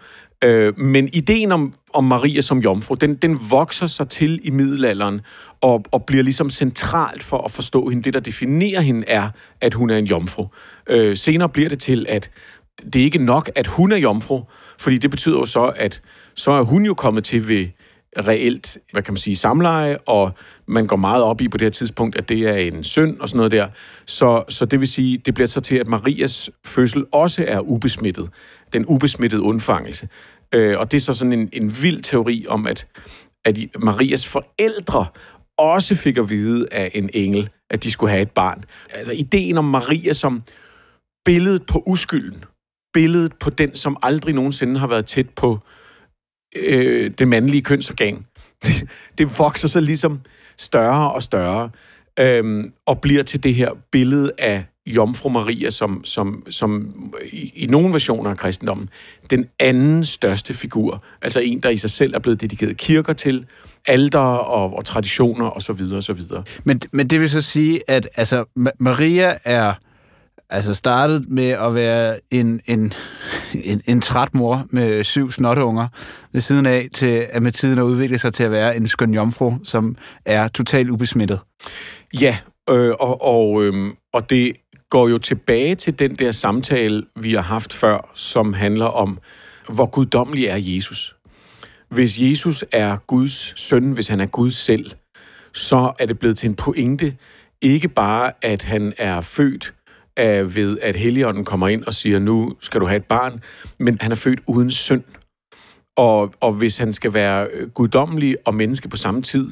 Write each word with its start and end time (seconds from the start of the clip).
Øh, 0.44 0.78
men 0.78 1.08
ideen 1.12 1.52
om, 1.52 1.72
om 1.92 2.04
Maria 2.04 2.40
som 2.40 2.58
jomfru, 2.58 2.94
den, 2.94 3.14
den 3.14 3.38
vokser 3.50 3.86
sig 3.86 4.08
til 4.08 4.40
i 4.42 4.50
middelalderen 4.50 5.20
og, 5.60 5.84
og 5.90 6.04
bliver 6.04 6.22
ligesom 6.22 6.50
centralt 6.50 7.22
for 7.22 7.38
at 7.38 7.50
forstå 7.50 7.88
hende. 7.88 8.02
Det, 8.02 8.14
der 8.14 8.20
definerer 8.20 8.80
hende, 8.80 9.08
er, 9.08 9.28
at 9.60 9.74
hun 9.74 9.90
er 9.90 9.98
en 9.98 10.06
jomfru. 10.06 10.46
Øh, 10.88 11.16
senere 11.16 11.48
bliver 11.48 11.68
det 11.68 11.80
til, 11.80 12.06
at 12.08 12.30
det 12.92 13.00
er 13.00 13.04
ikke 13.04 13.24
nok, 13.24 13.50
at 13.54 13.66
hun 13.66 13.92
er 13.92 13.96
jomfru, 13.96 14.42
fordi 14.78 14.98
det 14.98 15.10
betyder 15.10 15.38
jo 15.38 15.44
så, 15.44 15.72
at 15.76 16.02
så 16.34 16.50
er 16.50 16.62
hun 16.62 16.86
jo 16.86 16.94
kommet 16.94 17.24
til 17.24 17.48
ved 17.48 17.66
reelt, 18.18 18.78
hvad 18.92 19.02
kan 19.02 19.14
man 19.14 19.18
sige, 19.18 19.36
samleje, 19.36 19.98
og 20.06 20.32
man 20.66 20.86
går 20.86 20.96
meget 20.96 21.22
op 21.22 21.40
i 21.40 21.48
på 21.48 21.56
det 21.56 21.64
her 21.64 21.70
tidspunkt, 21.70 22.16
at 22.16 22.28
det 22.28 22.38
er 22.38 22.54
en 22.54 22.84
synd 22.84 23.18
og 23.20 23.28
sådan 23.28 23.36
noget 23.36 23.52
der. 23.52 23.68
Så, 24.06 24.44
så 24.48 24.64
det 24.64 24.80
vil 24.80 24.88
sige, 24.88 25.18
det 25.18 25.34
bliver 25.34 25.48
så 25.48 25.60
til, 25.60 25.76
at 25.76 25.88
Marias 25.88 26.50
fødsel 26.64 27.04
også 27.12 27.44
er 27.48 27.60
ubesmittet. 27.60 28.28
Den 28.72 28.86
ubesmittede 28.86 29.42
undfangelse. 29.42 30.08
Øh, 30.54 30.78
og 30.78 30.92
det 30.92 30.96
er 30.96 31.00
så 31.00 31.14
sådan 31.14 31.32
en, 31.32 31.48
en 31.52 31.72
vild 31.82 32.02
teori 32.02 32.46
om, 32.48 32.66
at, 32.66 32.86
at 33.44 33.58
Marias 33.78 34.28
forældre 34.28 35.06
også 35.58 35.96
fik 35.96 36.18
at 36.18 36.30
vide 36.30 36.66
af 36.72 36.90
en 36.94 37.10
engel, 37.14 37.48
at 37.70 37.82
de 37.82 37.90
skulle 37.90 38.10
have 38.10 38.22
et 38.22 38.30
barn. 38.30 38.64
Altså 38.90 39.12
ideen 39.12 39.58
om 39.58 39.64
Maria 39.64 40.12
som 40.12 40.42
billedet 41.24 41.66
på 41.66 41.82
uskylden, 41.86 42.44
billedet 42.92 43.32
på 43.40 43.50
den, 43.50 43.74
som 43.74 43.96
aldrig 44.02 44.34
nogensinde 44.34 44.80
har 44.80 44.86
været 44.86 45.06
tæt 45.06 45.28
på 45.28 45.58
øh, 46.56 47.10
det 47.18 47.28
mandlige 47.28 47.62
kønsorgan. 47.62 48.26
det 49.18 49.38
vokser 49.38 49.68
så 49.68 49.80
ligesom 49.80 50.20
større 50.58 51.12
og 51.12 51.22
større, 51.22 51.70
øhm, 52.18 52.72
og 52.86 53.00
bliver 53.00 53.22
til 53.22 53.42
det 53.42 53.54
her 53.54 53.70
billede 53.90 54.32
af 54.38 54.64
Jomfru 54.86 55.28
Maria, 55.28 55.70
som, 55.70 56.04
som, 56.04 56.46
som 56.50 56.94
i, 57.32 57.52
i 57.56 57.66
nogle 57.66 57.92
versioner 57.92 58.30
af 58.30 58.36
kristendommen, 58.36 58.88
den 59.30 59.46
anden 59.58 60.04
største 60.04 60.54
figur. 60.54 61.04
Altså 61.22 61.40
en, 61.40 61.60
der 61.60 61.68
i 61.68 61.76
sig 61.76 61.90
selv 61.90 62.14
er 62.14 62.18
blevet 62.18 62.40
dedikeret 62.40 62.76
kirker 62.76 63.12
til, 63.12 63.46
alder 63.86 64.18
og, 64.18 64.76
og 64.76 64.84
traditioner 64.84 65.50
osv. 65.56 65.78
videre. 65.78 66.44
Men, 66.64 66.80
men 66.92 67.10
det 67.10 67.20
vil 67.20 67.30
så 67.30 67.40
sige, 67.40 67.80
at 67.88 68.08
altså, 68.16 68.44
Maria 68.78 69.34
er 69.44 69.72
altså 70.50 70.74
startet 70.74 71.28
med 71.28 71.48
at 71.48 71.74
være 71.74 72.18
en, 72.30 72.60
en, 72.66 72.92
en, 73.54 73.82
en 73.86 74.00
træt 74.00 74.34
mor 74.34 74.66
med 74.70 75.04
syv 75.04 75.30
snotteunger 75.30 75.86
ved 76.32 76.40
siden 76.40 76.66
af, 76.66 76.88
til 76.92 77.26
at 77.30 77.42
med 77.42 77.52
tiden 77.52 77.78
at 77.78 77.82
udvikle 77.82 78.18
sig 78.18 78.32
til 78.32 78.44
at 78.44 78.50
være 78.50 78.76
en 78.76 78.86
skøn 78.86 79.14
jomfru, 79.14 79.52
som 79.64 79.96
er 80.24 80.48
totalt 80.48 80.90
ubesmittet. 80.90 81.40
Ja, 82.14 82.38
øh, 82.70 82.94
og, 83.00 83.22
og, 83.22 83.64
øh, 83.64 83.74
og 84.12 84.30
det 84.30 84.56
går 84.90 85.08
jo 85.08 85.18
tilbage 85.18 85.74
til 85.74 85.98
den 85.98 86.14
der 86.14 86.32
samtale, 86.32 87.06
vi 87.20 87.34
har 87.34 87.42
haft 87.42 87.72
før, 87.72 88.10
som 88.14 88.52
handler 88.52 88.86
om, 88.86 89.18
hvor 89.68 89.86
guddommelig 89.86 90.44
er 90.44 90.56
Jesus. 90.56 91.16
Hvis 91.88 92.20
Jesus 92.20 92.64
er 92.72 92.96
Guds 92.96 93.60
søn, 93.60 93.92
hvis 93.92 94.08
han 94.08 94.20
er 94.20 94.26
Gud 94.26 94.50
selv, 94.50 94.90
så 95.52 95.92
er 95.98 96.06
det 96.06 96.18
blevet 96.18 96.38
til 96.38 96.48
en 96.48 96.54
pointe, 96.54 97.16
ikke 97.60 97.88
bare 97.88 98.32
at 98.42 98.62
han 98.62 98.92
er 98.98 99.20
født 99.20 99.74
af, 100.16 100.54
ved, 100.54 100.78
at 100.82 100.96
Helligånden 100.96 101.44
kommer 101.44 101.68
ind 101.68 101.84
og 101.84 101.94
siger, 101.94 102.18
nu 102.18 102.56
skal 102.60 102.80
du 102.80 102.86
have 102.86 102.96
et 102.96 103.04
barn, 103.04 103.42
men 103.78 103.98
han 104.00 104.10
er 104.12 104.16
født 104.16 104.40
uden 104.46 104.70
synd. 104.70 105.04
Og, 105.96 106.34
og 106.40 106.52
hvis 106.52 106.78
han 106.78 106.92
skal 106.92 107.14
være 107.14 107.48
øh, 107.52 107.68
guddommelig 107.68 108.36
og 108.44 108.54
menneske 108.54 108.88
på 108.88 108.96
samme 108.96 109.22
tid, 109.22 109.50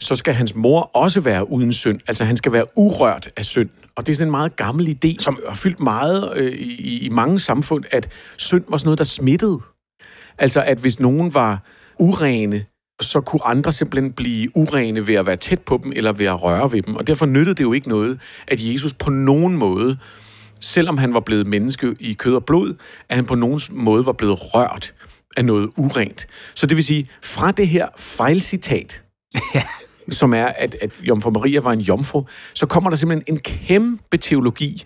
så 0.00 0.14
skal 0.16 0.34
hans 0.34 0.54
mor 0.54 0.80
også 0.80 1.20
være 1.20 1.50
uden 1.50 1.72
synd. 1.72 2.00
Altså 2.06 2.24
han 2.24 2.36
skal 2.36 2.52
være 2.52 2.64
urørt 2.76 3.28
af 3.36 3.44
synd. 3.44 3.70
Og 3.96 4.06
det 4.06 4.12
er 4.12 4.16
sådan 4.16 4.26
en 4.26 4.30
meget 4.30 4.56
gammel 4.56 4.98
idé, 5.04 5.14
som 5.18 5.38
har 5.48 5.54
fyldt 5.54 5.80
meget 5.80 6.32
øh, 6.36 6.52
i, 6.52 6.98
i 6.98 7.08
mange 7.08 7.40
samfund, 7.40 7.84
at 7.90 8.08
synd 8.36 8.64
var 8.68 8.76
sådan 8.76 8.86
noget, 8.86 8.98
der 8.98 9.04
smittede. 9.04 9.58
Altså 10.38 10.62
at 10.62 10.78
hvis 10.78 11.00
nogen 11.00 11.34
var 11.34 11.62
urene, 11.98 12.64
så 13.00 13.20
kunne 13.20 13.44
andre 13.44 13.72
simpelthen 13.72 14.12
blive 14.12 14.56
urene 14.56 15.06
ved 15.06 15.14
at 15.14 15.26
være 15.26 15.36
tæt 15.36 15.60
på 15.60 15.80
dem 15.82 15.92
eller 15.96 16.12
ved 16.12 16.26
at 16.26 16.42
røre 16.42 16.72
ved 16.72 16.82
dem. 16.82 16.96
Og 16.96 17.06
derfor 17.06 17.26
nyttede 17.26 17.54
det 17.54 17.64
jo 17.64 17.72
ikke 17.72 17.88
noget, 17.88 18.20
at 18.48 18.58
Jesus 18.60 18.92
på 18.94 19.10
nogen 19.10 19.56
måde, 19.56 19.96
selvom 20.60 20.98
han 20.98 21.14
var 21.14 21.20
blevet 21.20 21.46
menneske 21.46 21.96
i 22.00 22.12
kød 22.12 22.34
og 22.34 22.44
blod, 22.44 22.74
at 23.08 23.16
han 23.16 23.24
på 23.24 23.34
nogen 23.34 23.60
måde 23.70 24.06
var 24.06 24.12
blevet 24.12 24.38
rørt 24.40 24.94
af 25.36 25.44
noget 25.44 25.70
urent. 25.76 26.26
Så 26.54 26.66
det 26.66 26.76
vil 26.76 26.84
sige, 26.84 27.08
fra 27.22 27.52
det 27.52 27.68
her 27.68 27.88
fejlcitat, 27.96 29.02
som 30.10 30.34
er, 30.34 30.46
at, 30.46 30.76
at 30.82 30.90
Jomfru 31.02 31.30
Maria 31.30 31.60
var 31.60 31.72
en 31.72 31.80
jomfru, 31.80 32.24
så 32.54 32.66
kommer 32.66 32.90
der 32.90 32.96
simpelthen 32.96 33.34
en 33.34 33.40
kæmpe 33.40 34.16
teologi, 34.16 34.84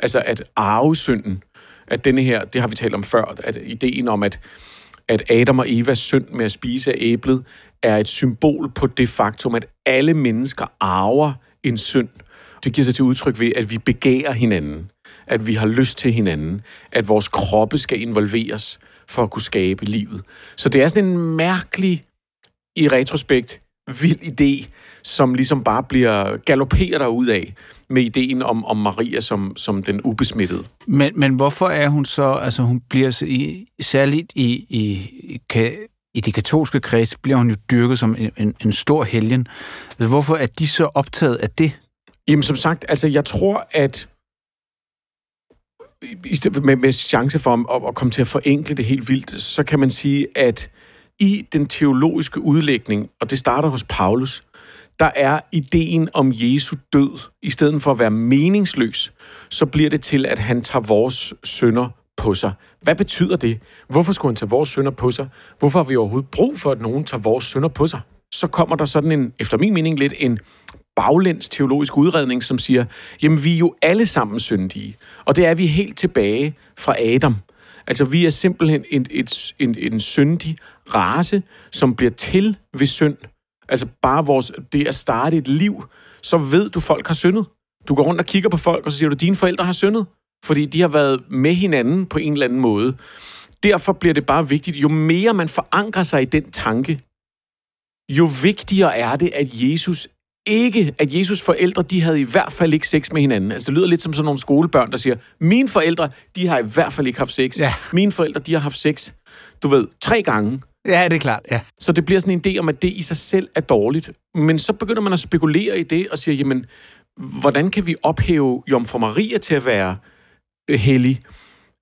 altså 0.00 0.22
at 0.26 0.42
arvesynden, 0.56 1.42
at 1.88 2.04
denne 2.04 2.22
her, 2.22 2.44
det 2.44 2.60
har 2.60 2.68
vi 2.68 2.74
talt 2.74 2.94
om 2.94 3.02
før, 3.02 3.34
at 3.44 3.58
ideen 3.62 4.08
om, 4.08 4.22
at, 4.22 4.40
at 5.08 5.30
Adam 5.30 5.58
og 5.58 5.72
Evas 5.72 5.98
synd 5.98 6.28
med 6.28 6.44
at 6.44 6.52
spise 6.52 6.92
af 6.92 6.96
æblet, 6.98 7.44
er 7.82 7.96
et 7.96 8.08
symbol 8.08 8.70
på 8.70 8.86
det 8.86 9.08
faktum, 9.08 9.54
at 9.54 9.66
alle 9.86 10.14
mennesker 10.14 10.66
arver 10.80 11.32
en 11.62 11.78
synd. 11.78 12.08
Det 12.64 12.72
giver 12.72 12.84
sig 12.84 12.94
til 12.94 13.04
udtryk 13.04 13.38
ved, 13.38 13.52
at 13.56 13.70
vi 13.70 13.78
begærer 13.78 14.32
hinanden, 14.32 14.90
at 15.26 15.46
vi 15.46 15.54
har 15.54 15.66
lyst 15.66 15.98
til 15.98 16.12
hinanden, 16.12 16.62
at 16.92 17.08
vores 17.08 17.28
kroppe 17.28 17.78
skal 17.78 18.00
involveres 18.00 18.78
for 19.08 19.22
at 19.22 19.30
kunne 19.30 19.42
skabe 19.42 19.84
livet. 19.84 20.22
Så 20.56 20.68
det 20.68 20.82
er 20.82 20.88
sådan 20.88 21.04
en 21.04 21.36
mærkelig, 21.36 22.02
i 22.76 22.88
retrospekt, 22.88 23.60
vild 24.00 24.20
idé, 24.22 24.68
som 25.02 25.34
ligesom 25.34 25.64
bare 25.64 25.82
bliver 25.82 26.36
galopperet 26.36 27.06
ud 27.06 27.26
af 27.26 27.54
med 27.88 28.02
ideen 28.02 28.42
om, 28.42 28.64
om 28.64 28.76
Maria 28.76 29.20
som, 29.20 29.56
som 29.56 29.82
den 29.82 30.00
ubesmittede. 30.04 30.64
Men, 30.86 31.20
men 31.20 31.34
hvorfor 31.34 31.66
er 31.66 31.88
hun 31.88 32.04
så, 32.04 32.32
altså 32.32 32.62
hun 32.62 32.80
bliver 32.80 33.22
i, 33.26 33.66
særligt 33.80 34.32
i, 34.34 34.50
i, 34.68 35.10
i 36.14 36.20
de 36.20 36.32
katolske 36.32 36.80
kreds, 36.80 37.16
bliver 37.16 37.36
hun 37.36 37.50
jo 37.50 37.56
dyrket 37.70 37.98
som 37.98 38.16
en, 38.18 38.30
en, 38.36 38.54
en 38.64 38.72
stor 38.72 39.04
helgen. 39.04 39.48
Altså 39.88 40.08
hvorfor 40.08 40.34
er 40.34 40.46
de 40.46 40.68
så 40.68 40.84
optaget 40.84 41.36
af 41.36 41.50
det? 41.50 41.72
Jamen 42.28 42.42
som 42.42 42.56
sagt, 42.56 42.84
altså 42.88 43.08
jeg 43.08 43.24
tror, 43.24 43.68
at 43.70 44.08
med, 46.62 46.76
med 46.76 46.92
chance 46.92 47.38
for 47.38 47.76
at, 47.76 47.88
at 47.88 47.94
komme 47.94 48.10
til 48.10 48.20
at 48.20 48.26
forenkle 48.26 48.74
det 48.74 48.84
helt 48.84 49.08
vildt, 49.08 49.42
så 49.42 49.64
kan 49.64 49.80
man 49.80 49.90
sige, 49.90 50.26
at 50.34 50.70
i 51.18 51.46
den 51.52 51.66
teologiske 51.66 52.40
udlægning, 52.40 53.10
og 53.20 53.30
det 53.30 53.38
starter 53.38 53.68
hos 53.68 53.84
Paulus, 53.84 54.42
der 54.98 55.10
er 55.16 55.40
ideen 55.52 56.08
om 56.14 56.32
Jesu 56.34 56.76
død, 56.92 57.18
i 57.42 57.50
stedet 57.50 57.82
for 57.82 57.90
at 57.90 57.98
være 57.98 58.10
meningsløs, 58.10 59.12
så 59.50 59.66
bliver 59.66 59.90
det 59.90 60.00
til, 60.00 60.26
at 60.26 60.38
han 60.38 60.62
tager 60.62 60.82
vores 60.82 61.34
sønder 61.44 61.88
på 62.16 62.34
sig. 62.34 62.52
Hvad 62.82 62.94
betyder 62.94 63.36
det? 63.36 63.58
Hvorfor 63.88 64.12
skulle 64.12 64.30
han 64.30 64.36
tage 64.36 64.48
vores 64.48 64.68
sønder 64.68 64.90
på 64.90 65.10
sig? 65.10 65.28
Hvorfor 65.58 65.78
har 65.78 65.84
vi 65.84 65.96
overhovedet 65.96 66.30
brug 66.30 66.58
for, 66.58 66.70
at 66.70 66.80
nogen 66.80 67.04
tager 67.04 67.20
vores 67.20 67.44
sønder 67.44 67.68
på 67.68 67.86
sig? 67.86 68.00
Så 68.32 68.46
kommer 68.46 68.76
der 68.76 68.84
sådan 68.84 69.12
en, 69.12 69.32
efter 69.38 69.58
min 69.58 69.74
mening, 69.74 69.98
lidt 69.98 70.14
en 70.16 70.38
baglæns 70.96 71.48
teologisk 71.48 71.96
udredning, 71.96 72.42
som 72.42 72.58
siger, 72.58 72.84
jamen 73.22 73.44
vi 73.44 73.54
er 73.54 73.58
jo 73.58 73.74
alle 73.82 74.06
sammen 74.06 74.40
syndige. 74.40 74.96
Og 75.24 75.36
det 75.36 75.46
er 75.46 75.54
vi 75.54 75.66
helt 75.66 75.98
tilbage 75.98 76.54
fra 76.78 76.94
Adam. 77.02 77.36
Altså 77.86 78.04
vi 78.04 78.26
er 78.26 78.30
simpelthen 78.30 78.84
en, 78.90 79.06
et, 79.10 79.54
en, 79.58 79.74
en 79.78 80.00
syndig 80.00 80.56
race, 80.94 81.42
som 81.72 81.96
bliver 81.96 82.10
til 82.10 82.56
ved 82.78 82.86
synd. 82.86 83.16
Altså 83.68 83.86
bare 84.02 84.26
vores, 84.26 84.52
det 84.72 84.88
at 84.88 84.94
starte 84.94 85.36
et 85.36 85.48
liv, 85.48 85.84
så 86.22 86.36
ved 86.36 86.70
du, 86.70 86.80
folk 86.80 87.06
har 87.06 87.14
syndet. 87.14 87.46
Du 87.88 87.94
går 87.94 88.02
rundt 88.02 88.20
og 88.20 88.26
kigger 88.26 88.48
på 88.48 88.56
folk, 88.56 88.86
og 88.86 88.92
så 88.92 88.98
siger 88.98 89.08
du, 89.08 89.14
dine 89.14 89.36
forældre 89.36 89.64
har 89.64 89.72
syndet. 89.72 90.06
Fordi 90.44 90.66
de 90.66 90.80
har 90.80 90.88
været 90.88 91.30
med 91.30 91.54
hinanden 91.54 92.06
på 92.06 92.18
en 92.18 92.32
eller 92.32 92.46
anden 92.46 92.60
måde. 92.60 92.96
Derfor 93.62 93.92
bliver 93.92 94.14
det 94.14 94.26
bare 94.26 94.48
vigtigt, 94.48 94.76
jo 94.76 94.88
mere 94.88 95.34
man 95.34 95.48
forankrer 95.48 96.02
sig 96.02 96.22
i 96.22 96.24
den 96.24 96.50
tanke, 96.50 97.00
jo 98.08 98.28
vigtigere 98.42 98.98
er 98.98 99.16
det, 99.16 99.30
at 99.34 99.48
Jesus 99.52 100.08
ikke, 100.46 100.94
at 100.98 101.14
Jesus 101.14 101.42
forældre, 101.42 101.82
de 101.82 102.02
havde 102.02 102.20
i 102.20 102.24
hvert 102.24 102.52
fald 102.52 102.72
ikke 102.72 102.88
sex 102.88 103.12
med 103.12 103.20
hinanden. 103.20 103.52
Altså, 103.52 103.66
det 103.66 103.74
lyder 103.74 103.86
lidt 103.86 104.02
som 104.02 104.12
sådan 104.12 104.24
nogle 104.24 104.38
skolebørn, 104.38 104.90
der 104.90 104.96
siger, 104.96 105.16
mine 105.40 105.68
forældre, 105.68 106.10
de 106.36 106.46
har 106.46 106.58
i 106.58 106.66
hvert 106.74 106.92
fald 106.92 107.06
ikke 107.06 107.18
haft 107.18 107.32
sex. 107.32 107.60
Ja. 107.60 107.74
Mine 107.92 108.12
forældre, 108.12 108.40
de 108.40 108.52
har 108.52 108.60
haft 108.60 108.78
sex, 108.78 109.12
du 109.62 109.68
ved, 109.68 109.86
tre 110.00 110.22
gange. 110.22 110.60
Ja, 110.86 111.04
det 111.04 111.12
er 111.16 111.20
klart, 111.20 111.40
ja. 111.50 111.60
Så 111.80 111.92
det 111.92 112.04
bliver 112.04 112.20
sådan 112.20 112.40
en 112.46 112.56
idé 112.56 112.58
om, 112.58 112.68
at 112.68 112.82
det 112.82 112.88
i 112.88 113.02
sig 113.02 113.16
selv 113.16 113.48
er 113.54 113.60
dårligt. 113.60 114.10
Men 114.34 114.58
så 114.58 114.72
begynder 114.72 115.02
man 115.02 115.12
at 115.12 115.18
spekulere 115.18 115.78
i 115.78 115.82
det 115.82 116.08
og 116.08 116.18
siger, 116.18 116.34
jamen, 116.34 116.66
hvordan 117.40 117.70
kan 117.70 117.86
vi 117.86 117.94
ophæve 118.02 118.62
Jomfru 118.70 118.98
Maria 118.98 119.38
til 119.38 119.54
at 119.54 119.64
være 119.64 119.96
øh, 120.70 120.78
hellig, 120.78 121.22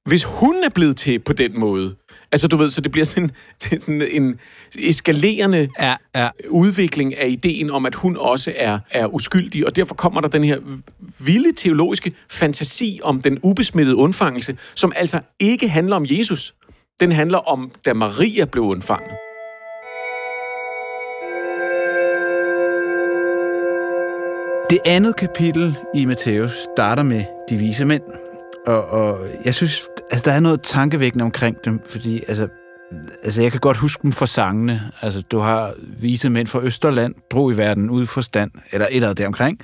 hvis 0.08 0.24
hun 0.24 0.64
er 0.64 0.68
blevet 0.68 0.96
til 0.96 1.18
på 1.18 1.32
den 1.32 1.60
måde? 1.60 1.96
Altså, 2.34 2.48
du 2.48 2.56
ved, 2.56 2.70
så 2.70 2.80
det 2.80 2.92
bliver 2.92 3.04
sådan 3.04 3.22
en, 3.24 3.30
sådan 3.80 4.02
en 4.10 4.38
eskalerende 4.78 5.68
ja, 5.80 5.94
ja. 6.14 6.28
udvikling 6.48 7.16
af 7.16 7.28
ideen 7.28 7.70
om, 7.70 7.86
at 7.86 7.94
hun 7.94 8.16
også 8.16 8.52
er, 8.56 8.78
er 8.90 9.06
uskyldig, 9.06 9.66
og 9.66 9.76
derfor 9.76 9.94
kommer 9.94 10.20
der 10.20 10.28
den 10.28 10.44
her 10.44 10.58
vilde 11.26 11.52
teologiske 11.52 12.12
fantasi 12.30 13.00
om 13.02 13.22
den 13.22 13.38
ubesmittede 13.42 13.96
undfangelse, 13.96 14.56
som 14.74 14.92
altså 14.96 15.20
ikke 15.38 15.68
handler 15.68 15.96
om 15.96 16.06
Jesus. 16.08 16.54
Den 17.00 17.12
handler 17.12 17.38
om, 17.38 17.70
da 17.84 17.94
Maria 17.94 18.44
blev 18.44 18.64
undfanget. 18.64 19.10
Det 24.70 24.78
andet 24.84 25.16
kapitel 25.16 25.76
i 25.94 26.04
Matthæus 26.04 26.66
starter 26.74 27.02
med 27.02 27.24
de 27.50 27.56
vise 27.56 27.84
mænd. 27.84 28.02
Og, 28.66 28.84
og 28.88 29.26
jeg 29.44 29.54
synes, 29.54 29.88
altså, 30.10 30.30
der 30.30 30.36
er 30.36 30.40
noget 30.40 30.62
tankevækkende 30.62 31.22
omkring 31.22 31.56
dem, 31.64 31.80
fordi 31.88 32.22
altså, 32.28 32.48
altså, 33.24 33.42
jeg 33.42 33.50
kan 33.50 33.60
godt 33.60 33.76
huske 33.76 34.02
dem 34.02 34.12
for 34.12 34.26
sangene. 34.26 34.90
Altså, 35.02 35.22
du 35.22 35.38
har 35.38 35.74
vise 35.98 36.30
mænd 36.30 36.46
fra 36.46 36.60
Østerland, 36.62 37.14
drog 37.30 37.52
i 37.52 37.56
verden 37.56 37.90
ud 37.90 38.06
for 38.06 38.20
stand, 38.20 38.50
eller 38.72 38.86
et 38.86 38.94
eller 38.94 39.08
andet 39.08 39.18
deromkring. 39.18 39.58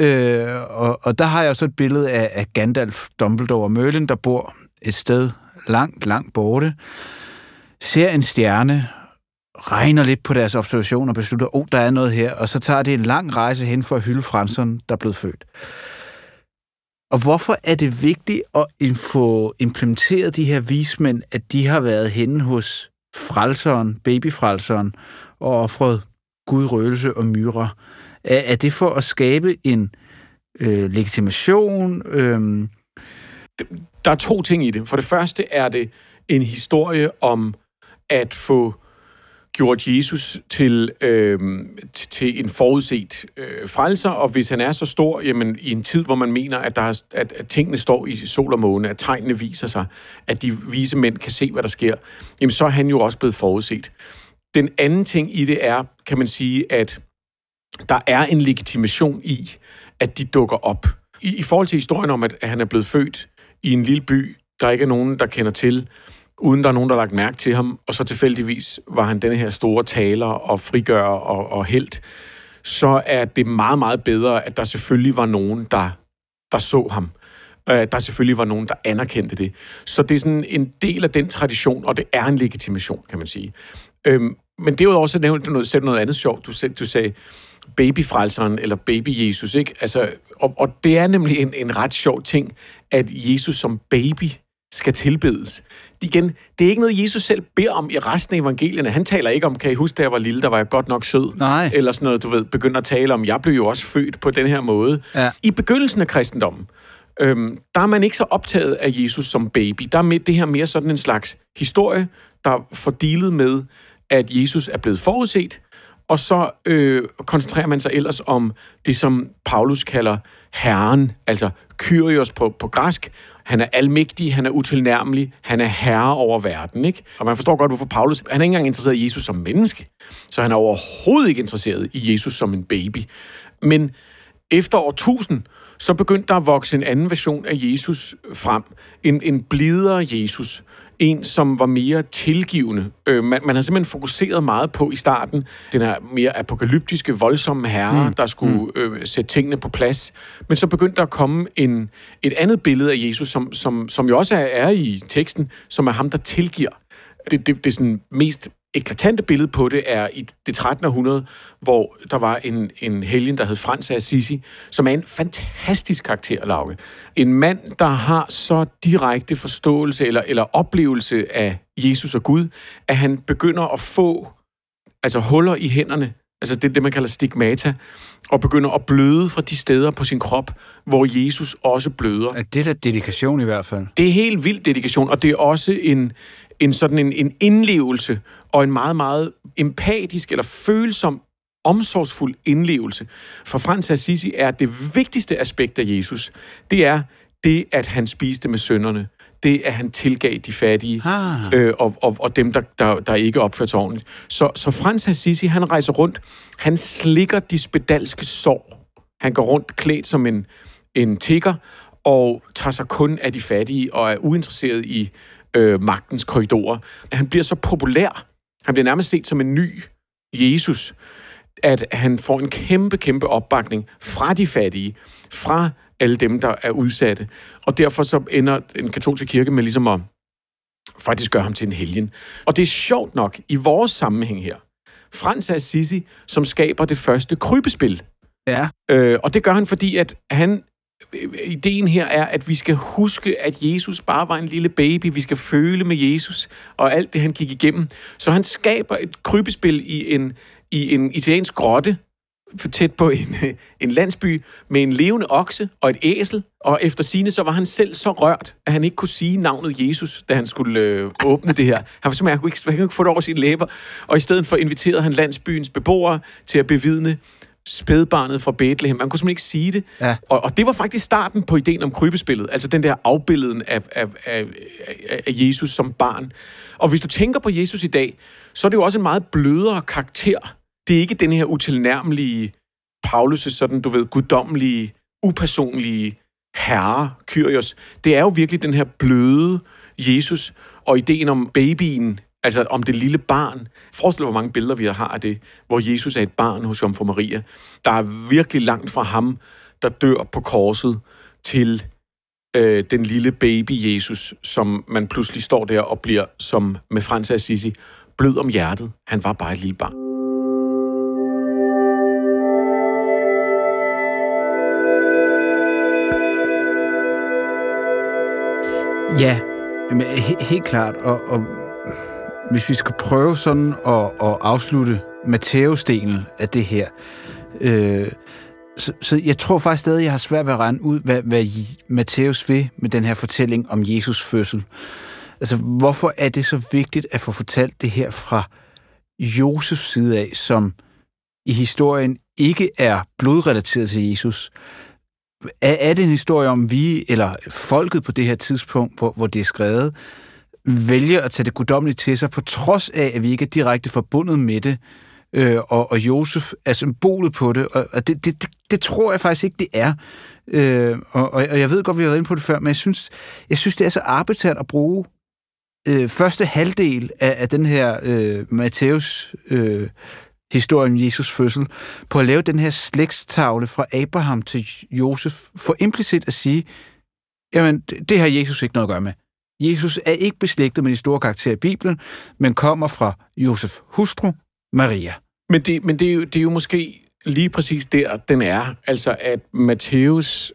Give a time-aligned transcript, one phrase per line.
[0.00, 4.06] Øh, og, og der har jeg så et billede af, af Gandalf, Dumbledore og Merlin,
[4.06, 5.30] der bor et sted
[5.68, 6.74] langt, langt borte,
[7.80, 8.88] ser en stjerne,
[9.58, 12.58] regner lidt på deres observationer og beslutter, at oh, der er noget her, og så
[12.58, 15.44] tager det en lang rejse hen for at hylde Fransson, der er blevet født.
[17.12, 22.10] Og hvorfor er det vigtigt at få implementeret de her vismænd, at de har været
[22.10, 24.94] henne hos frelseren, babyfrelseren,
[25.40, 26.02] og offret
[26.46, 27.76] Gud, røgelse og myrer?
[28.24, 29.94] Er, er det for at skabe en
[30.60, 32.02] øh, legitimation?
[32.06, 32.68] Øh...
[34.04, 34.88] Der er to ting i det.
[34.88, 35.90] For det første er det
[36.28, 37.54] en historie om
[38.10, 38.74] at få
[39.56, 41.38] gjort Jesus til, øh,
[41.92, 46.04] til en forudset øh, frelser, og hvis han er så stor, jamen i en tid,
[46.04, 48.98] hvor man mener, at, der er, at, at tingene står i sol og måne, at
[48.98, 49.86] tegnene viser sig,
[50.26, 51.94] at de vise mænd kan se, hvad der sker,
[52.40, 53.92] jamen så er han jo også blevet forudset.
[54.54, 57.00] Den anden ting i det er, kan man sige, at
[57.88, 59.50] der er en legitimation i,
[60.00, 60.86] at de dukker op.
[61.20, 63.28] I, i forhold til historien om, at han er blevet født
[63.62, 65.88] i en lille by, der ikke er nogen, der kender til,
[66.38, 69.18] uden der er nogen, der har lagt mærke til ham, og så tilfældigvis var han
[69.18, 72.00] denne her store taler og frigør og, og helt,
[72.64, 75.90] så er det meget, meget bedre, at der selvfølgelig var nogen, der,
[76.52, 77.10] der så ham.
[77.70, 79.52] Øh, der selvfølgelig var nogen, der anerkendte det.
[79.84, 83.18] Så det er sådan en del af den tradition, og det er en legitimation, kan
[83.18, 83.52] man sige.
[84.06, 86.46] Øhm, men derudover så nævnte du noget, noget andet sjovt.
[86.46, 87.12] Du, selv, du sagde,
[87.76, 89.74] babyfrelseren eller baby Jesus, ikke?
[89.80, 92.52] Altså, og, og det er nemlig en, en ret sjov ting,
[92.90, 94.24] at Jesus som baby
[94.72, 95.62] skal tilbedes.
[96.00, 98.90] Igen, det er ikke noget, Jesus selv beder om i resten af evangelierne.
[98.90, 100.88] Han taler ikke om, kan I huske, da jeg var lille, der var jeg godt
[100.88, 101.36] nok sød?
[101.36, 101.70] Nej.
[101.74, 104.30] Eller sådan noget, du ved, begynder at tale om, jeg blev jo også født på
[104.30, 105.02] den her måde.
[105.14, 105.30] Ja.
[105.42, 106.66] I begyndelsen af kristendommen,
[107.20, 109.88] øhm, der er man ikke så optaget af Jesus som baby.
[109.92, 112.08] Der er med, det her mere sådan en slags historie,
[112.44, 113.62] der får dealet med,
[114.10, 115.60] at Jesus er blevet forudset,
[116.08, 118.52] og så øh, koncentrerer man sig ellers om
[118.86, 120.16] det, som Paulus kalder
[120.54, 123.12] Herren, altså Kyrios på, på græsk.
[123.44, 127.02] Han er almægtig, han er utilnærmelig, han er herre over verden, ikke?
[127.18, 128.22] Og man forstår godt, hvorfor Paulus...
[128.30, 129.88] Han er ikke engang interesseret i Jesus som menneske,
[130.30, 132.98] så han er overhovedet ikke interesseret i Jesus som en baby.
[133.62, 133.90] Men
[134.50, 135.42] efter år 1000,
[135.78, 138.62] så begyndte der at vokse en anden version af Jesus frem.
[139.02, 140.64] En, en blidere Jesus.
[140.98, 142.90] En, som var mere tilgivende.
[143.06, 147.68] Øh, man, man har simpelthen fokuseret meget på i starten den her mere apokalyptiske, voldsomme
[147.68, 148.14] herre, mm.
[148.14, 150.12] der skulle øh, sætte tingene på plads.
[150.48, 151.90] Men så begyndte der at komme en,
[152.22, 155.86] et andet billede af Jesus, som, som, som jo også er, er i teksten, som
[155.86, 156.70] er ham, der tilgiver.
[157.30, 160.86] Det, det, det er sådan mest eklatante billede på det er i det 13.
[160.86, 161.26] århundrede,
[161.60, 166.04] hvor der var en, en helgen, der hed Frans af Assisi, som er en fantastisk
[166.04, 166.76] karakter, Lauke.
[167.16, 172.48] En mand, der har så direkte forståelse eller, eller oplevelse af Jesus og Gud,
[172.88, 174.28] at han begynder at få
[175.02, 177.74] altså huller i hænderne, altså det, det man kalder stigmata,
[178.30, 180.50] og begynder at bløde fra de steder på sin krop,
[180.84, 182.32] hvor Jesus også bløder.
[182.32, 183.86] Det er da dedikation i hvert fald.
[183.96, 186.12] Det er helt vild dedikation, og det er også en,
[186.62, 188.20] en sådan en, en indlevelse
[188.52, 191.20] og en meget, meget empatisk eller følsom,
[191.64, 193.06] omsorgsfuld indlevelse.
[193.44, 196.32] For Frans Assisi er det vigtigste aspekt af Jesus,
[196.70, 197.02] det er
[197.44, 199.08] det, at han spiste med sønderne.
[199.42, 201.52] Det, at han tilgav de fattige Ah.
[201.52, 204.06] øh, og, og, og dem, der, der, der ikke opførte sig ordentligt.
[204.28, 206.20] Så, så Frans Assisi, han rejser rundt,
[206.58, 208.88] han slikker de spedalske sår.
[209.20, 210.46] Han går rundt klædt som en,
[210.94, 211.54] en tigger,
[212.04, 215.10] og tager sig kun af de fattige, og er uinteresseret i
[215.56, 216.78] øh, magtens korridorer.
[217.12, 218.26] Han bliver så populær,
[218.64, 219.82] han bliver nærmest set som en ny
[220.34, 220.94] Jesus,
[221.62, 224.96] at han får en kæmpe, kæmpe opbakning fra de fattige,
[225.30, 227.28] fra alle dem, der er udsatte.
[227.66, 230.00] Og derfor så ender den katolske kirke med ligesom at
[230.98, 232.10] faktisk gøre ham til en helgen.
[232.46, 234.56] Og det er sjovt nok, i vores sammenhæng her,
[235.14, 238.02] Frans Assisi, som skaber det første krybespil.
[238.46, 238.68] Ja.
[238.90, 240.62] Øh, og det gør han, fordi at han
[241.44, 245.12] ideen her er, at vi skal huske, at Jesus bare var en lille baby.
[245.14, 247.88] Vi skal føle med Jesus og alt det, han gik igennem.
[248.18, 250.32] Så han skaber et krybespil i en,
[250.70, 251.96] i en italiensk grotte,
[252.72, 253.36] tæt på en,
[253.80, 256.42] en landsby, med en levende okse og et æsel.
[256.60, 259.80] Og efter sine så var han selv så rørt, at han ikke kunne sige navnet
[259.80, 261.76] Jesus, da han skulle øh, åbne det her.
[261.76, 263.66] Han var simpelthen, han kunne, ikke, han kunne ikke få det over sine læber.
[264.06, 267.18] Og i stedet for inviterede han landsbyens beboere til at bevidne
[267.68, 268.96] spædbarnet fra Bethlehem.
[268.96, 269.84] Man kunne simpelthen ikke sige det.
[270.00, 270.16] Ja.
[270.28, 272.48] Og, og det var faktisk starten på ideen om krybespillet.
[272.52, 274.46] Altså den der afbilleden af, af, af,
[275.08, 276.32] af, Jesus som barn.
[276.78, 278.18] Og hvis du tænker på Jesus i dag,
[278.54, 280.56] så er det jo også en meget blødere karakter.
[280.88, 282.52] Det er ikke den her utilnærmelige
[283.06, 286.18] Paulus' sådan, du ved, guddommelige, upersonlige
[286.56, 287.76] herre, Kyrios.
[288.04, 289.60] Det er jo virkelig den her bløde
[289.98, 290.52] Jesus,
[290.86, 293.68] og ideen om babyen, altså om det lille barn.
[293.94, 296.82] Forestil dig, hvor mange billeder vi har af det, hvor Jesus er et barn hos
[296.82, 297.42] Jomfru Maria.
[297.84, 299.38] Der er virkelig langt fra ham,
[299.82, 301.00] der dør på korset,
[301.44, 301.82] til
[302.56, 307.30] øh, den lille baby Jesus, som man pludselig står der og bliver, som med Frans
[307.30, 307.74] Assisi,
[308.18, 308.92] blød om hjertet.
[309.06, 310.02] Han var bare et lille barn.
[319.20, 319.40] Ja,
[320.40, 320.96] helt klart.
[320.96, 321.46] Og, og
[322.52, 326.88] hvis vi skal prøve sådan at, at afslutte Matteus-delen af det her,
[327.60, 328.12] øh,
[328.76, 331.46] så, så jeg tror faktisk stadig, jeg har svært ved at regne ud, hvad, hvad
[331.88, 334.64] Matthæus vil med den her fortælling om Jesus fødsel.
[335.40, 338.50] Altså, hvorfor er det så vigtigt at få fortalt det her fra
[339.18, 340.74] Josefs side af, som
[341.46, 344.50] i historien ikke er blodrelateret til Jesus?
[345.62, 349.26] Er, er det en historie om vi, eller folket på det her tidspunkt, hvor, hvor
[349.26, 349.94] det er skrevet,
[350.66, 353.90] vælge at tage det guddommelige til sig, på trods af, at vi ikke er direkte
[353.90, 354.78] forbundet med det,
[355.34, 359.12] øh, og, og Josef er symbolet på det, og, og det, det, det, det tror
[359.12, 359.94] jeg faktisk ikke, det er.
[360.48, 362.76] Øh, og, og jeg ved godt, vi har været inde på det før, men jeg
[362.76, 363.10] synes,
[363.50, 365.04] jeg synes det er så arbitrært at bruge
[365.88, 369.88] øh, første halvdel af, af den her øh, Matthæus øh,
[370.52, 371.66] historie om Jesus fødsel,
[372.08, 376.64] på at lave den her slægtstavle fra Abraham til Josef, for implicit at sige,
[377.54, 379.12] jamen, det, det har Jesus ikke noget at gøre med.
[379.70, 382.00] Jesus er ikke beslægtet med de store karakterer i Bibelen,
[382.38, 384.32] men kommer fra Josef hustru,
[384.72, 385.14] Maria.
[385.48, 388.74] Men det, men det, er, jo, det er jo måske lige præcis der, den er.
[388.86, 390.52] Altså, at Matthæus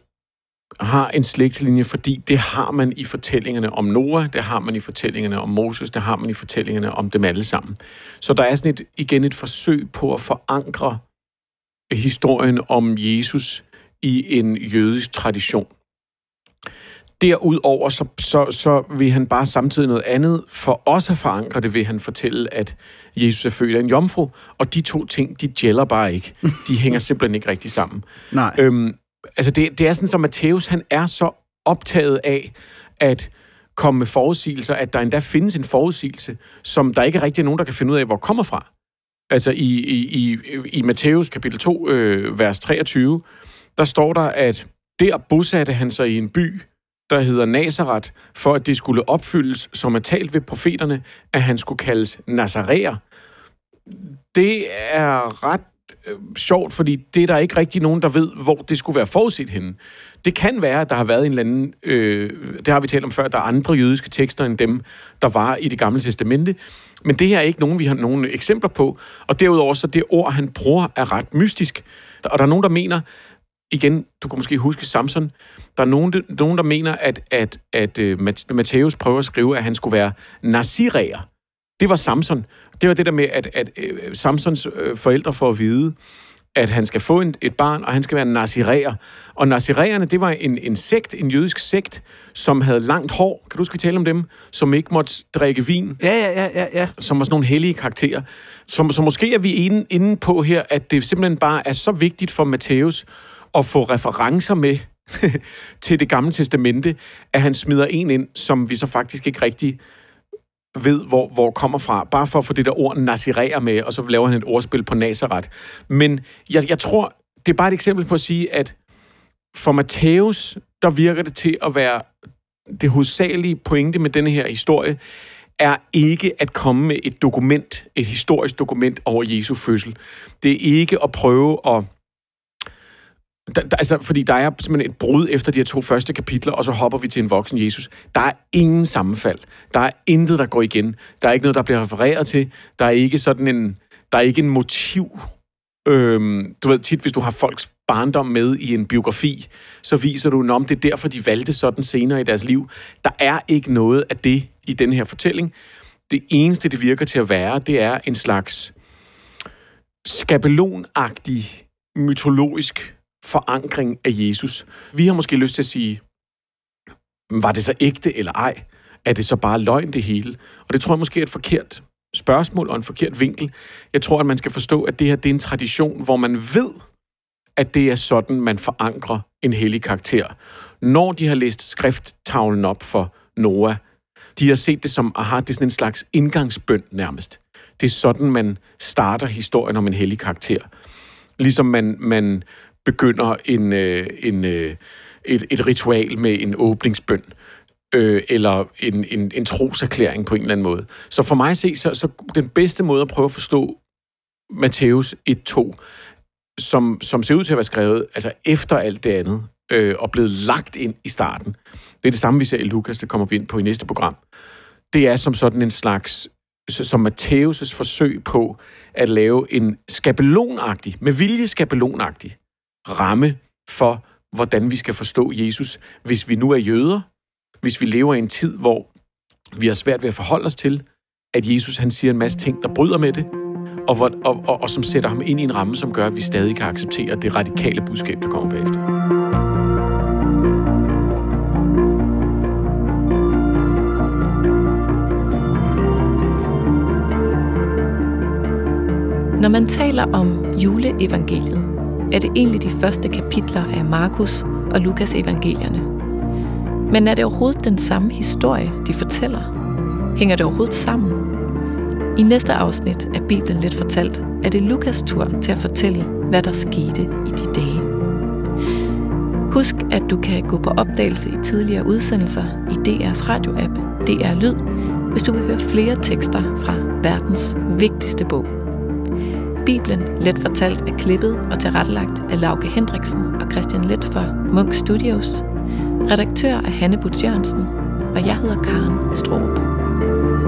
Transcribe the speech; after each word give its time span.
har 0.80 1.08
en 1.08 1.24
slægtslinje, 1.24 1.84
fordi 1.84 2.16
det 2.28 2.38
har 2.38 2.70
man 2.70 2.92
i 2.96 3.04
fortællingerne 3.04 3.72
om 3.72 3.84
Noah, 3.84 4.32
det 4.32 4.42
har 4.42 4.60
man 4.60 4.76
i 4.76 4.80
fortællingerne 4.80 5.40
om 5.40 5.48
Moses, 5.48 5.90
det 5.90 6.02
har 6.02 6.16
man 6.16 6.30
i 6.30 6.32
fortællingerne 6.32 6.92
om 6.92 7.10
dem 7.10 7.24
alle 7.24 7.44
sammen. 7.44 7.76
Så 8.20 8.34
der 8.34 8.42
er 8.42 8.54
sådan 8.54 8.70
et, 8.70 8.80
igen 8.96 9.24
et 9.24 9.34
forsøg 9.34 9.92
på 9.92 10.14
at 10.14 10.20
forankre 10.20 10.98
historien 11.92 12.60
om 12.68 12.94
Jesus 12.98 13.64
i 14.02 14.38
en 14.38 14.56
jødisk 14.56 15.12
tradition. 15.12 15.66
Derudover 17.20 17.88
så, 17.88 18.04
så, 18.18 18.50
så 18.50 18.84
vil 18.98 19.12
han 19.12 19.26
bare 19.26 19.46
samtidig 19.46 19.88
noget 19.88 20.02
andet. 20.02 20.44
For 20.52 20.82
os 20.86 21.10
at 21.10 21.18
forankre 21.18 21.60
det, 21.60 21.74
vil 21.74 21.84
han 21.84 22.00
fortælle, 22.00 22.54
at 22.54 22.76
Jesus 23.16 23.44
er 23.44 23.50
født 23.50 23.76
af 23.76 23.80
en 23.80 23.88
jomfru, 23.90 24.28
og 24.58 24.74
de 24.74 24.80
to 24.80 25.06
ting, 25.06 25.40
de 25.40 25.48
gælder 25.48 25.84
bare 25.84 26.14
ikke. 26.14 26.34
De 26.68 26.78
hænger 26.82 26.98
simpelthen 26.98 27.34
ikke 27.34 27.48
rigtig 27.48 27.70
sammen. 27.70 28.04
Nej. 28.32 28.54
Øhm, 28.58 28.94
altså 29.36 29.50
det, 29.50 29.78
det 29.78 29.88
er 29.88 29.92
sådan, 29.92 30.08
som 30.08 30.20
Matthæus, 30.20 30.66
han 30.66 30.82
er 30.90 31.06
så 31.06 31.44
optaget 31.64 32.20
af 32.24 32.52
at 33.00 33.30
komme 33.76 33.98
med 33.98 34.06
forudsigelser, 34.06 34.74
at 34.74 34.92
der 34.92 35.00
endda 35.00 35.18
findes 35.18 35.56
en 35.56 35.64
forudsigelse, 35.64 36.36
som 36.62 36.94
der 36.94 37.02
ikke 37.02 37.22
rigtig 37.22 37.42
er 37.42 37.44
nogen, 37.44 37.58
der 37.58 37.64
kan 37.64 37.74
finde 37.74 37.92
ud 37.92 37.98
af, 37.98 38.04
hvor 38.04 38.16
kommer 38.16 38.42
fra. 38.42 38.72
Altså 39.30 39.50
i, 39.50 39.80
i, 39.80 39.98
i, 40.06 40.38
i 40.72 40.82
Matthæus 40.82 41.28
kapitel 41.28 41.58
2, 41.58 41.88
øh, 41.88 42.38
vers 42.38 42.60
23, 42.60 43.22
der 43.78 43.84
står 43.84 44.12
der, 44.12 44.20
at 44.20 44.66
der 44.98 45.18
bosatte 45.18 45.72
han 45.72 45.90
sig 45.90 46.08
i 46.08 46.18
en 46.18 46.28
by, 46.28 46.60
der 47.10 47.20
hedder 47.20 47.44
Nazareth, 47.44 48.10
for 48.34 48.54
at 48.54 48.66
det 48.66 48.76
skulle 48.76 49.08
opfyldes, 49.08 49.68
som 49.72 49.94
er 49.94 49.98
talt 49.98 50.34
ved 50.34 50.40
profeterne, 50.40 51.02
at 51.32 51.42
han 51.42 51.58
skulle 51.58 51.78
kaldes 51.78 52.20
Nazareer. 52.26 52.96
Det 54.34 54.66
er 54.92 55.44
ret 55.44 55.60
øh, 56.06 56.16
sjovt, 56.36 56.72
fordi 56.72 56.96
det 56.96 57.22
er 57.22 57.26
der 57.26 57.38
ikke 57.38 57.56
rigtig 57.56 57.82
nogen, 57.82 58.02
der 58.02 58.08
ved, 58.08 58.30
hvor 58.42 58.54
det 58.54 58.78
skulle 58.78 58.96
være 58.96 59.06
forudset 59.06 59.50
henne. 59.50 59.74
Det 60.24 60.34
kan 60.34 60.62
være, 60.62 60.80
at 60.80 60.90
der 60.90 60.96
har 60.96 61.04
været 61.04 61.26
en 61.26 61.32
eller 61.32 61.42
anden, 61.42 61.74
øh, 61.82 62.30
det 62.58 62.68
har 62.68 62.80
vi 62.80 62.86
talt 62.86 63.04
om 63.04 63.10
før, 63.10 63.28
der 63.28 63.38
er 63.38 63.42
andre 63.42 63.74
jødiske 63.74 64.10
tekster 64.10 64.44
end 64.44 64.58
dem, 64.58 64.80
der 65.22 65.28
var 65.28 65.56
i 65.56 65.68
det 65.68 65.78
gamle 65.78 66.00
testamente, 66.00 66.54
men 67.04 67.16
det 67.16 67.28
her 67.28 67.38
er 67.38 67.42
ikke 67.42 67.60
nogen, 67.60 67.78
vi 67.78 67.84
har 67.84 67.94
nogen 67.94 68.24
eksempler 68.24 68.68
på, 68.68 68.98
og 69.26 69.40
derudover 69.40 69.74
så 69.74 69.86
det 69.86 70.02
ord, 70.10 70.32
han 70.32 70.48
bruger, 70.48 70.86
er 70.96 71.12
ret 71.12 71.34
mystisk. 71.34 71.84
Og 72.24 72.38
der 72.38 72.44
er 72.44 72.48
nogen, 72.48 72.62
der 72.62 72.68
mener, 72.68 73.00
igen, 73.70 74.06
du 74.22 74.28
kan 74.28 74.38
måske 74.38 74.58
huske 74.58 74.86
Samson, 74.86 75.30
der 75.76 75.82
er 75.82 75.88
nogen, 75.88 76.12
der, 76.12 76.20
nogen, 76.28 76.58
der 76.58 76.64
mener, 76.64 76.92
at, 76.92 77.20
at, 77.30 77.60
at 77.72 77.98
uh, 77.98 78.20
Matthæus 78.50 78.96
prøver 78.96 79.18
at 79.18 79.24
skrive, 79.24 79.56
at 79.56 79.64
han 79.64 79.74
skulle 79.74 79.96
være 79.96 80.12
naziræer. 80.42 81.28
Det 81.80 81.88
var 81.88 81.96
Samson. 81.96 82.46
Det 82.80 82.88
var 82.88 82.94
det 82.94 83.06
der 83.06 83.12
med, 83.12 83.24
at, 83.32 83.48
at 83.54 83.70
uh, 83.78 84.12
Samsons 84.12 84.66
uh, 84.66 84.72
forældre 84.96 85.32
får 85.32 85.50
at 85.50 85.58
vide, 85.58 85.94
at 86.56 86.70
han 86.70 86.86
skal 86.86 87.00
få 87.00 87.20
en, 87.20 87.34
et 87.40 87.56
barn, 87.56 87.84
og 87.84 87.92
han 87.92 88.02
skal 88.02 88.16
være 88.16 88.24
naziræer. 88.24 88.94
Og 89.34 89.48
naziræerne, 89.48 90.04
det 90.06 90.20
var 90.20 90.30
en, 90.30 90.58
en 90.58 90.76
sekt, 90.76 91.14
en 91.18 91.30
jødisk 91.30 91.58
sekt, 91.58 92.02
som 92.34 92.60
havde 92.60 92.80
langt 92.80 93.12
hår. 93.12 93.46
Kan 93.50 93.56
du 93.56 93.60
huske, 93.60 93.78
tale 93.78 93.96
om 93.96 94.04
dem? 94.04 94.24
Som 94.50 94.74
ikke 94.74 94.94
måtte 94.94 95.24
drikke 95.34 95.66
vin. 95.66 95.96
Ja, 96.02 96.08
ja, 96.08 96.30
ja, 96.30 96.48
ja. 96.54 96.66
ja. 96.74 96.88
Som 96.98 97.18
var 97.18 97.24
sådan 97.24 97.32
nogle 97.32 97.46
hellige 97.46 97.74
karakterer. 97.74 98.22
Så, 98.66 98.88
så 98.90 99.02
måske 99.02 99.34
er 99.34 99.38
vi 99.38 99.52
inde, 99.52 99.86
inde 99.90 100.16
på 100.16 100.42
her, 100.42 100.62
at 100.70 100.90
det 100.90 101.04
simpelthen 101.04 101.36
bare 101.38 101.68
er 101.68 101.72
så 101.72 101.92
vigtigt 101.92 102.30
for 102.30 102.44
Matthæus 102.44 103.04
at 103.58 103.64
få 103.64 103.82
referencer 103.82 104.54
med 104.54 104.78
til 105.80 106.00
det 106.00 106.08
gamle 106.08 106.32
testamente, 106.32 106.96
at 107.32 107.42
han 107.42 107.54
smider 107.54 107.86
en 107.86 108.10
ind, 108.10 108.28
som 108.34 108.70
vi 108.70 108.76
så 108.76 108.86
faktisk 108.86 109.26
ikke 109.26 109.42
rigtig 109.42 109.78
ved, 110.84 111.04
hvor, 111.06 111.28
hvor 111.28 111.50
kommer 111.50 111.78
fra. 111.78 112.04
Bare 112.04 112.26
for 112.26 112.38
at 112.38 112.44
få 112.44 112.52
det 112.52 112.64
der 112.64 112.80
ord 112.80 112.96
nazirerer 112.96 113.60
med, 113.60 113.82
og 113.82 113.92
så 113.92 114.02
laver 114.08 114.28
han 114.28 114.36
et 114.36 114.44
ordspil 114.46 114.82
på 114.82 114.94
Nazareth. 114.94 115.48
Men 115.88 116.20
jeg, 116.50 116.70
jeg 116.70 116.78
tror, 116.78 117.16
det 117.46 117.52
er 117.52 117.56
bare 117.56 117.68
et 117.68 117.74
eksempel 117.74 118.04
på 118.04 118.14
at 118.14 118.20
sige, 118.20 118.54
at 118.54 118.76
for 119.56 119.72
Matthæus, 119.72 120.58
der 120.82 120.90
virker 120.90 121.22
det 121.22 121.34
til 121.34 121.56
at 121.62 121.74
være 121.74 122.00
det 122.80 122.90
hovedsagelige 122.90 123.56
pointe 123.56 123.98
med 123.98 124.10
denne 124.10 124.30
her 124.30 124.48
historie, 124.48 124.98
er 125.58 125.76
ikke 125.92 126.32
at 126.38 126.52
komme 126.52 126.86
med 126.86 126.96
et 127.02 127.22
dokument, 127.22 127.84
et 127.96 128.06
historisk 128.06 128.58
dokument 128.58 129.00
over 129.04 129.24
Jesu 129.26 129.54
fødsel. 129.54 129.96
Det 130.42 130.52
er 130.52 130.80
ikke 130.80 131.02
at 131.02 131.12
prøve 131.12 131.58
at 131.66 131.84
der, 133.54 133.62
der, 133.62 133.76
altså, 133.76 133.98
fordi 134.00 134.22
der 134.22 134.34
er 134.34 134.50
simpelthen 134.60 134.90
et 134.90 134.96
brud 134.96 135.26
efter 135.30 135.52
de 135.52 135.58
her 135.58 135.64
to 135.64 135.82
første 135.82 136.12
kapitler, 136.12 136.52
og 136.52 136.64
så 136.64 136.72
hopper 136.72 136.98
vi 136.98 137.08
til 137.08 137.22
en 137.22 137.30
voksen 137.30 137.64
Jesus. 137.64 137.88
Der 138.14 138.20
er 138.20 138.32
ingen 138.52 138.86
sammenfald. 138.86 139.38
Der 139.74 139.80
er 139.80 139.90
intet, 140.06 140.38
der 140.38 140.46
går 140.46 140.62
igen. 140.62 140.96
Der 141.22 141.28
er 141.28 141.32
ikke 141.32 141.44
noget, 141.44 141.54
der 141.54 141.62
bliver 141.62 141.82
refereret 141.82 142.26
til. 142.26 142.52
Der 142.78 142.84
er 142.84 142.90
ikke 142.90 143.18
sådan 143.18 143.48
en, 143.48 143.76
der 144.12 144.18
er 144.18 144.22
ikke 144.22 144.42
en 144.42 144.48
motiv. 144.48 145.18
Øhm, 145.88 146.54
du 146.62 146.68
ved, 146.68 146.78
tit 146.78 147.00
hvis 147.00 147.12
du 147.12 147.20
har 147.20 147.30
folks 147.30 147.72
barndom 147.88 148.26
med 148.26 148.56
i 148.56 148.74
en 148.74 148.86
biografi, 148.86 149.48
så 149.82 149.96
viser 149.96 150.30
du, 150.30 150.50
om 150.50 150.64
det 150.64 150.76
er 150.76 150.80
derfor, 150.90 151.08
de 151.08 151.26
valgte 151.26 151.52
sådan 151.52 151.84
senere 151.84 152.20
i 152.20 152.24
deres 152.24 152.44
liv. 152.44 152.68
Der 153.04 153.10
er 153.18 153.38
ikke 153.48 153.72
noget 153.72 154.04
af 154.10 154.16
det 154.16 154.48
i 154.66 154.72
den 154.72 154.92
her 154.92 155.04
fortælling. 155.04 155.52
Det 156.10 156.24
eneste, 156.28 156.68
det 156.68 156.82
virker 156.82 157.04
til 157.04 157.18
at 157.18 157.28
være, 157.28 157.58
det 157.58 157.80
er 157.80 157.98
en 158.04 158.14
slags 158.14 158.74
skabelonagtig, 160.06 161.44
mytologisk 161.96 162.97
forankring 163.24 163.98
af 164.04 164.10
Jesus. 164.12 164.66
Vi 164.94 165.06
har 165.06 165.14
måske 165.14 165.36
lyst 165.36 165.54
til 165.54 165.62
at 165.62 165.66
sige, 165.66 166.00
var 167.30 167.52
det 167.52 167.64
så 167.64 167.74
ægte 167.80 168.16
eller 168.16 168.32
ej? 168.32 168.62
Er 169.04 169.12
det 169.12 169.26
så 169.26 169.36
bare 169.36 169.60
løgn 169.60 169.92
det 169.92 170.02
hele? 170.02 170.38
Og 170.60 170.72
det 170.72 170.80
tror 170.80 170.94
jeg 170.94 170.98
måske 170.98 171.20
er 171.20 171.22
et 171.22 171.30
forkert 171.30 171.82
spørgsmål 172.14 172.70
og 172.70 172.76
en 172.76 172.82
forkert 172.82 173.20
vinkel. 173.20 173.52
Jeg 173.92 174.02
tror, 174.02 174.20
at 174.20 174.26
man 174.26 174.38
skal 174.38 174.52
forstå, 174.52 174.82
at 174.82 174.98
det 174.98 175.06
her 175.06 175.16
det 175.16 175.30
er 175.30 175.34
en 175.34 175.38
tradition, 175.38 176.04
hvor 176.04 176.16
man 176.16 176.34
ved, 176.36 176.70
at 177.56 177.74
det 177.74 177.90
er 177.90 177.94
sådan, 177.94 178.40
man 178.40 178.58
forankrer 178.58 179.20
en 179.42 179.52
hellig 179.52 179.82
karakter. 179.82 180.26
Når 180.80 181.12
de 181.12 181.26
har 181.26 181.34
læst 181.34 181.68
skrifttavlen 181.68 182.64
op 182.64 182.82
for 182.82 183.14
Noah, 183.36 183.76
de 184.38 184.48
har 184.48 184.54
set 184.54 184.82
det 184.82 184.90
som, 184.90 185.12
aha, 185.14 185.40
det 185.40 185.50
er 185.50 185.54
sådan 185.54 185.66
en 185.66 185.70
slags 185.70 186.04
indgangsbønd 186.12 186.82
nærmest. 186.90 187.40
Det 187.80 187.86
er 187.86 187.90
sådan, 187.90 188.30
man 188.30 188.58
starter 188.80 189.26
historien 189.26 189.76
om 189.76 189.86
en 189.86 189.94
hellig 189.94 190.18
karakter. 190.18 190.58
Ligesom 191.38 191.66
man, 191.66 191.96
man 191.98 192.42
begynder 192.88 193.36
en, 193.44 193.72
øh, 193.72 194.06
en, 194.18 194.44
øh, 194.44 194.76
et, 195.24 195.44
et 195.50 195.66
ritual 195.66 196.18
med 196.18 196.38
en 196.40 196.54
åbningsbøn 196.58 197.22
øh, 197.94 198.22
eller 198.28 198.64
en, 198.80 199.04
en, 199.04 199.30
en 199.34 199.44
troserklæring 199.44 200.26
på 200.26 200.34
en 200.34 200.40
eller 200.40 200.52
anden 200.52 200.62
måde. 200.62 200.86
Så 201.08 201.22
for 201.22 201.34
mig 201.34 201.50
at 201.50 201.56
se, 201.56 201.76
så, 201.76 201.94
så 201.94 202.08
den 202.34 202.48
bedste 202.48 202.82
måde 202.82 203.02
at 203.02 203.08
prøve 203.08 203.24
at 203.24 203.32
forstå 203.32 203.78
Matthæus 204.50 205.14
1-2, 205.30 205.72
som, 206.58 206.98
som 207.02 207.22
ser 207.22 207.34
ud 207.34 207.44
til 207.44 207.52
at 207.52 207.56
være 207.56 207.64
skrevet 207.64 208.06
altså 208.14 208.32
efter 208.44 208.76
alt 208.76 209.04
det 209.04 209.10
andet, 209.10 209.42
øh, 209.72 209.94
og 209.98 210.10
blevet 210.10 210.30
lagt 210.30 210.76
ind 210.76 210.94
i 211.04 211.08
starten. 211.08 211.56
Det 211.72 212.08
er 212.08 212.10
det 212.10 212.20
samme, 212.20 212.38
vi 212.38 212.44
ser 212.44 212.58
i 212.58 212.64
Lukas, 212.64 212.98
det 212.98 213.08
kommer 213.08 213.26
vi 213.26 213.36
ind 213.36 213.46
på 213.46 213.58
i 213.58 213.62
næste 213.62 213.86
program. 213.86 214.16
Det 214.92 215.08
er 215.08 215.16
som 215.16 215.34
sådan 215.34 215.62
en 215.62 215.70
slags, 215.70 216.28
som 216.68 217.06
Matthæus' 217.06 217.74
forsøg 217.74 218.24
på 218.24 218.56
at 218.94 219.08
lave 219.08 219.52
en 219.54 219.78
skabelonagtig, 219.88 220.96
med 221.00 221.12
vilje 221.12 221.46
skabelonagtig, 221.46 222.36
ramme 222.88 223.36
for, 223.68 224.04
hvordan 224.36 224.70
vi 224.70 224.76
skal 224.76 224.94
forstå 224.94 225.32
Jesus, 225.34 225.78
hvis 226.02 226.28
vi 226.28 226.36
nu 226.36 226.50
er 226.50 226.56
jøder, 226.56 227.00
hvis 227.60 227.80
vi 227.80 227.86
lever 227.86 228.14
i 228.14 228.18
en 228.18 228.28
tid, 228.28 228.58
hvor 228.58 228.86
vi 229.60 229.66
har 229.66 229.74
svært 229.74 230.02
ved 230.02 230.08
at 230.08 230.14
forholde 230.14 230.46
os 230.46 230.54
til, 230.54 230.82
at 231.34 231.46
Jesus 231.46 231.76
han 231.76 231.90
siger 231.90 232.10
en 232.10 232.18
masse 232.18 232.38
ting, 232.38 232.62
der 232.62 232.74
bryder 232.74 232.98
med 232.98 233.12
det, 233.12 233.26
og, 233.88 233.94
hvor, 233.94 234.10
og, 234.24 234.44
og, 234.48 234.62
og 234.62 234.70
som 234.70 234.82
sætter 234.82 235.08
ham 235.08 235.22
ind 235.24 235.40
i 235.40 235.42
en 235.42 235.54
ramme, 235.54 235.76
som 235.76 235.92
gør, 235.92 236.06
at 236.06 236.16
vi 236.16 236.20
stadig 236.20 236.56
kan 236.56 236.66
acceptere 236.66 237.16
det 237.16 237.34
radikale 237.34 237.82
budskab, 237.86 238.22
der 238.22 238.28
kommer 238.28 238.50
bagefter. 238.50 238.98
Når 249.40 249.48
man 249.48 249.66
taler 249.66 250.12
om 250.12 250.54
juleevangeliet, 250.54 251.67
er 252.12 252.18
det 252.18 252.30
egentlig 252.36 252.62
de 252.62 252.70
første 252.70 253.08
kapitler 253.08 253.64
af 253.76 253.84
Markus 253.84 254.44
og 254.70 254.80
Lukas 254.80 255.14
evangelierne. 255.14 255.82
Men 256.92 257.08
er 257.08 257.14
det 257.14 257.24
overhovedet 257.24 257.64
den 257.64 257.78
samme 257.78 258.12
historie, 258.12 258.72
de 258.86 258.94
fortæller? 258.94 259.40
Hænger 260.16 260.36
det 260.36 260.46
overhovedet 260.46 260.74
sammen? 260.74 261.12
I 262.18 262.22
næste 262.22 262.52
afsnit 262.52 263.08
af 263.14 263.22
Bibelen 263.28 263.60
Lidt 263.60 263.74
Fortalt 263.74 264.24
er 264.44 264.50
det 264.50 264.62
Lukas 264.62 265.02
tur 265.02 265.28
til 265.42 265.52
at 265.52 265.58
fortælle, 265.58 266.02
hvad 266.02 266.42
der 266.42 266.52
skete 266.52 267.02
i 267.02 267.30
de 267.30 267.52
dage. 267.54 267.80
Husk, 269.52 269.74
at 269.90 270.02
du 270.10 270.16
kan 270.20 270.42
gå 270.42 270.58
på 270.58 270.70
opdagelse 270.70 271.28
i 271.28 271.36
tidligere 271.42 271.86
udsendelser 271.86 272.44
i 272.70 272.74
DR's 272.88 273.28
radioapp 273.28 273.78
DR 274.06 274.34
Lyd, 274.34 274.54
hvis 275.12 275.22
du 275.22 275.32
vil 275.32 275.42
høre 275.42 275.58
flere 275.58 275.96
tekster 276.02 276.42
fra 276.42 276.74
verdens 277.02 277.56
vigtigste 277.78 278.24
bog. 278.24 278.57
Bibelen 279.68 280.16
Let 280.20 280.38
Fortalt 280.38 280.80
er 280.80 280.96
klippet 280.96 281.38
og 281.50 281.60
tilrettelagt 281.60 282.22
af 282.30 282.40
Lauke 282.40 282.66
Hendriksen 282.66 283.34
og 283.34 283.50
Christian 283.50 283.84
Let 283.84 284.04
for 284.04 284.52
Munk 284.52 284.74
Studios. 284.74 285.44
Redaktør 286.10 286.54
er 286.54 286.70
Hanne 286.70 286.98
Butz 287.00 287.24
Jørgensen, 287.24 287.66
og 288.14 288.26
jeg 288.26 288.36
hedder 288.36 288.62
Karen 288.62 289.16
Stroop. 289.16 290.47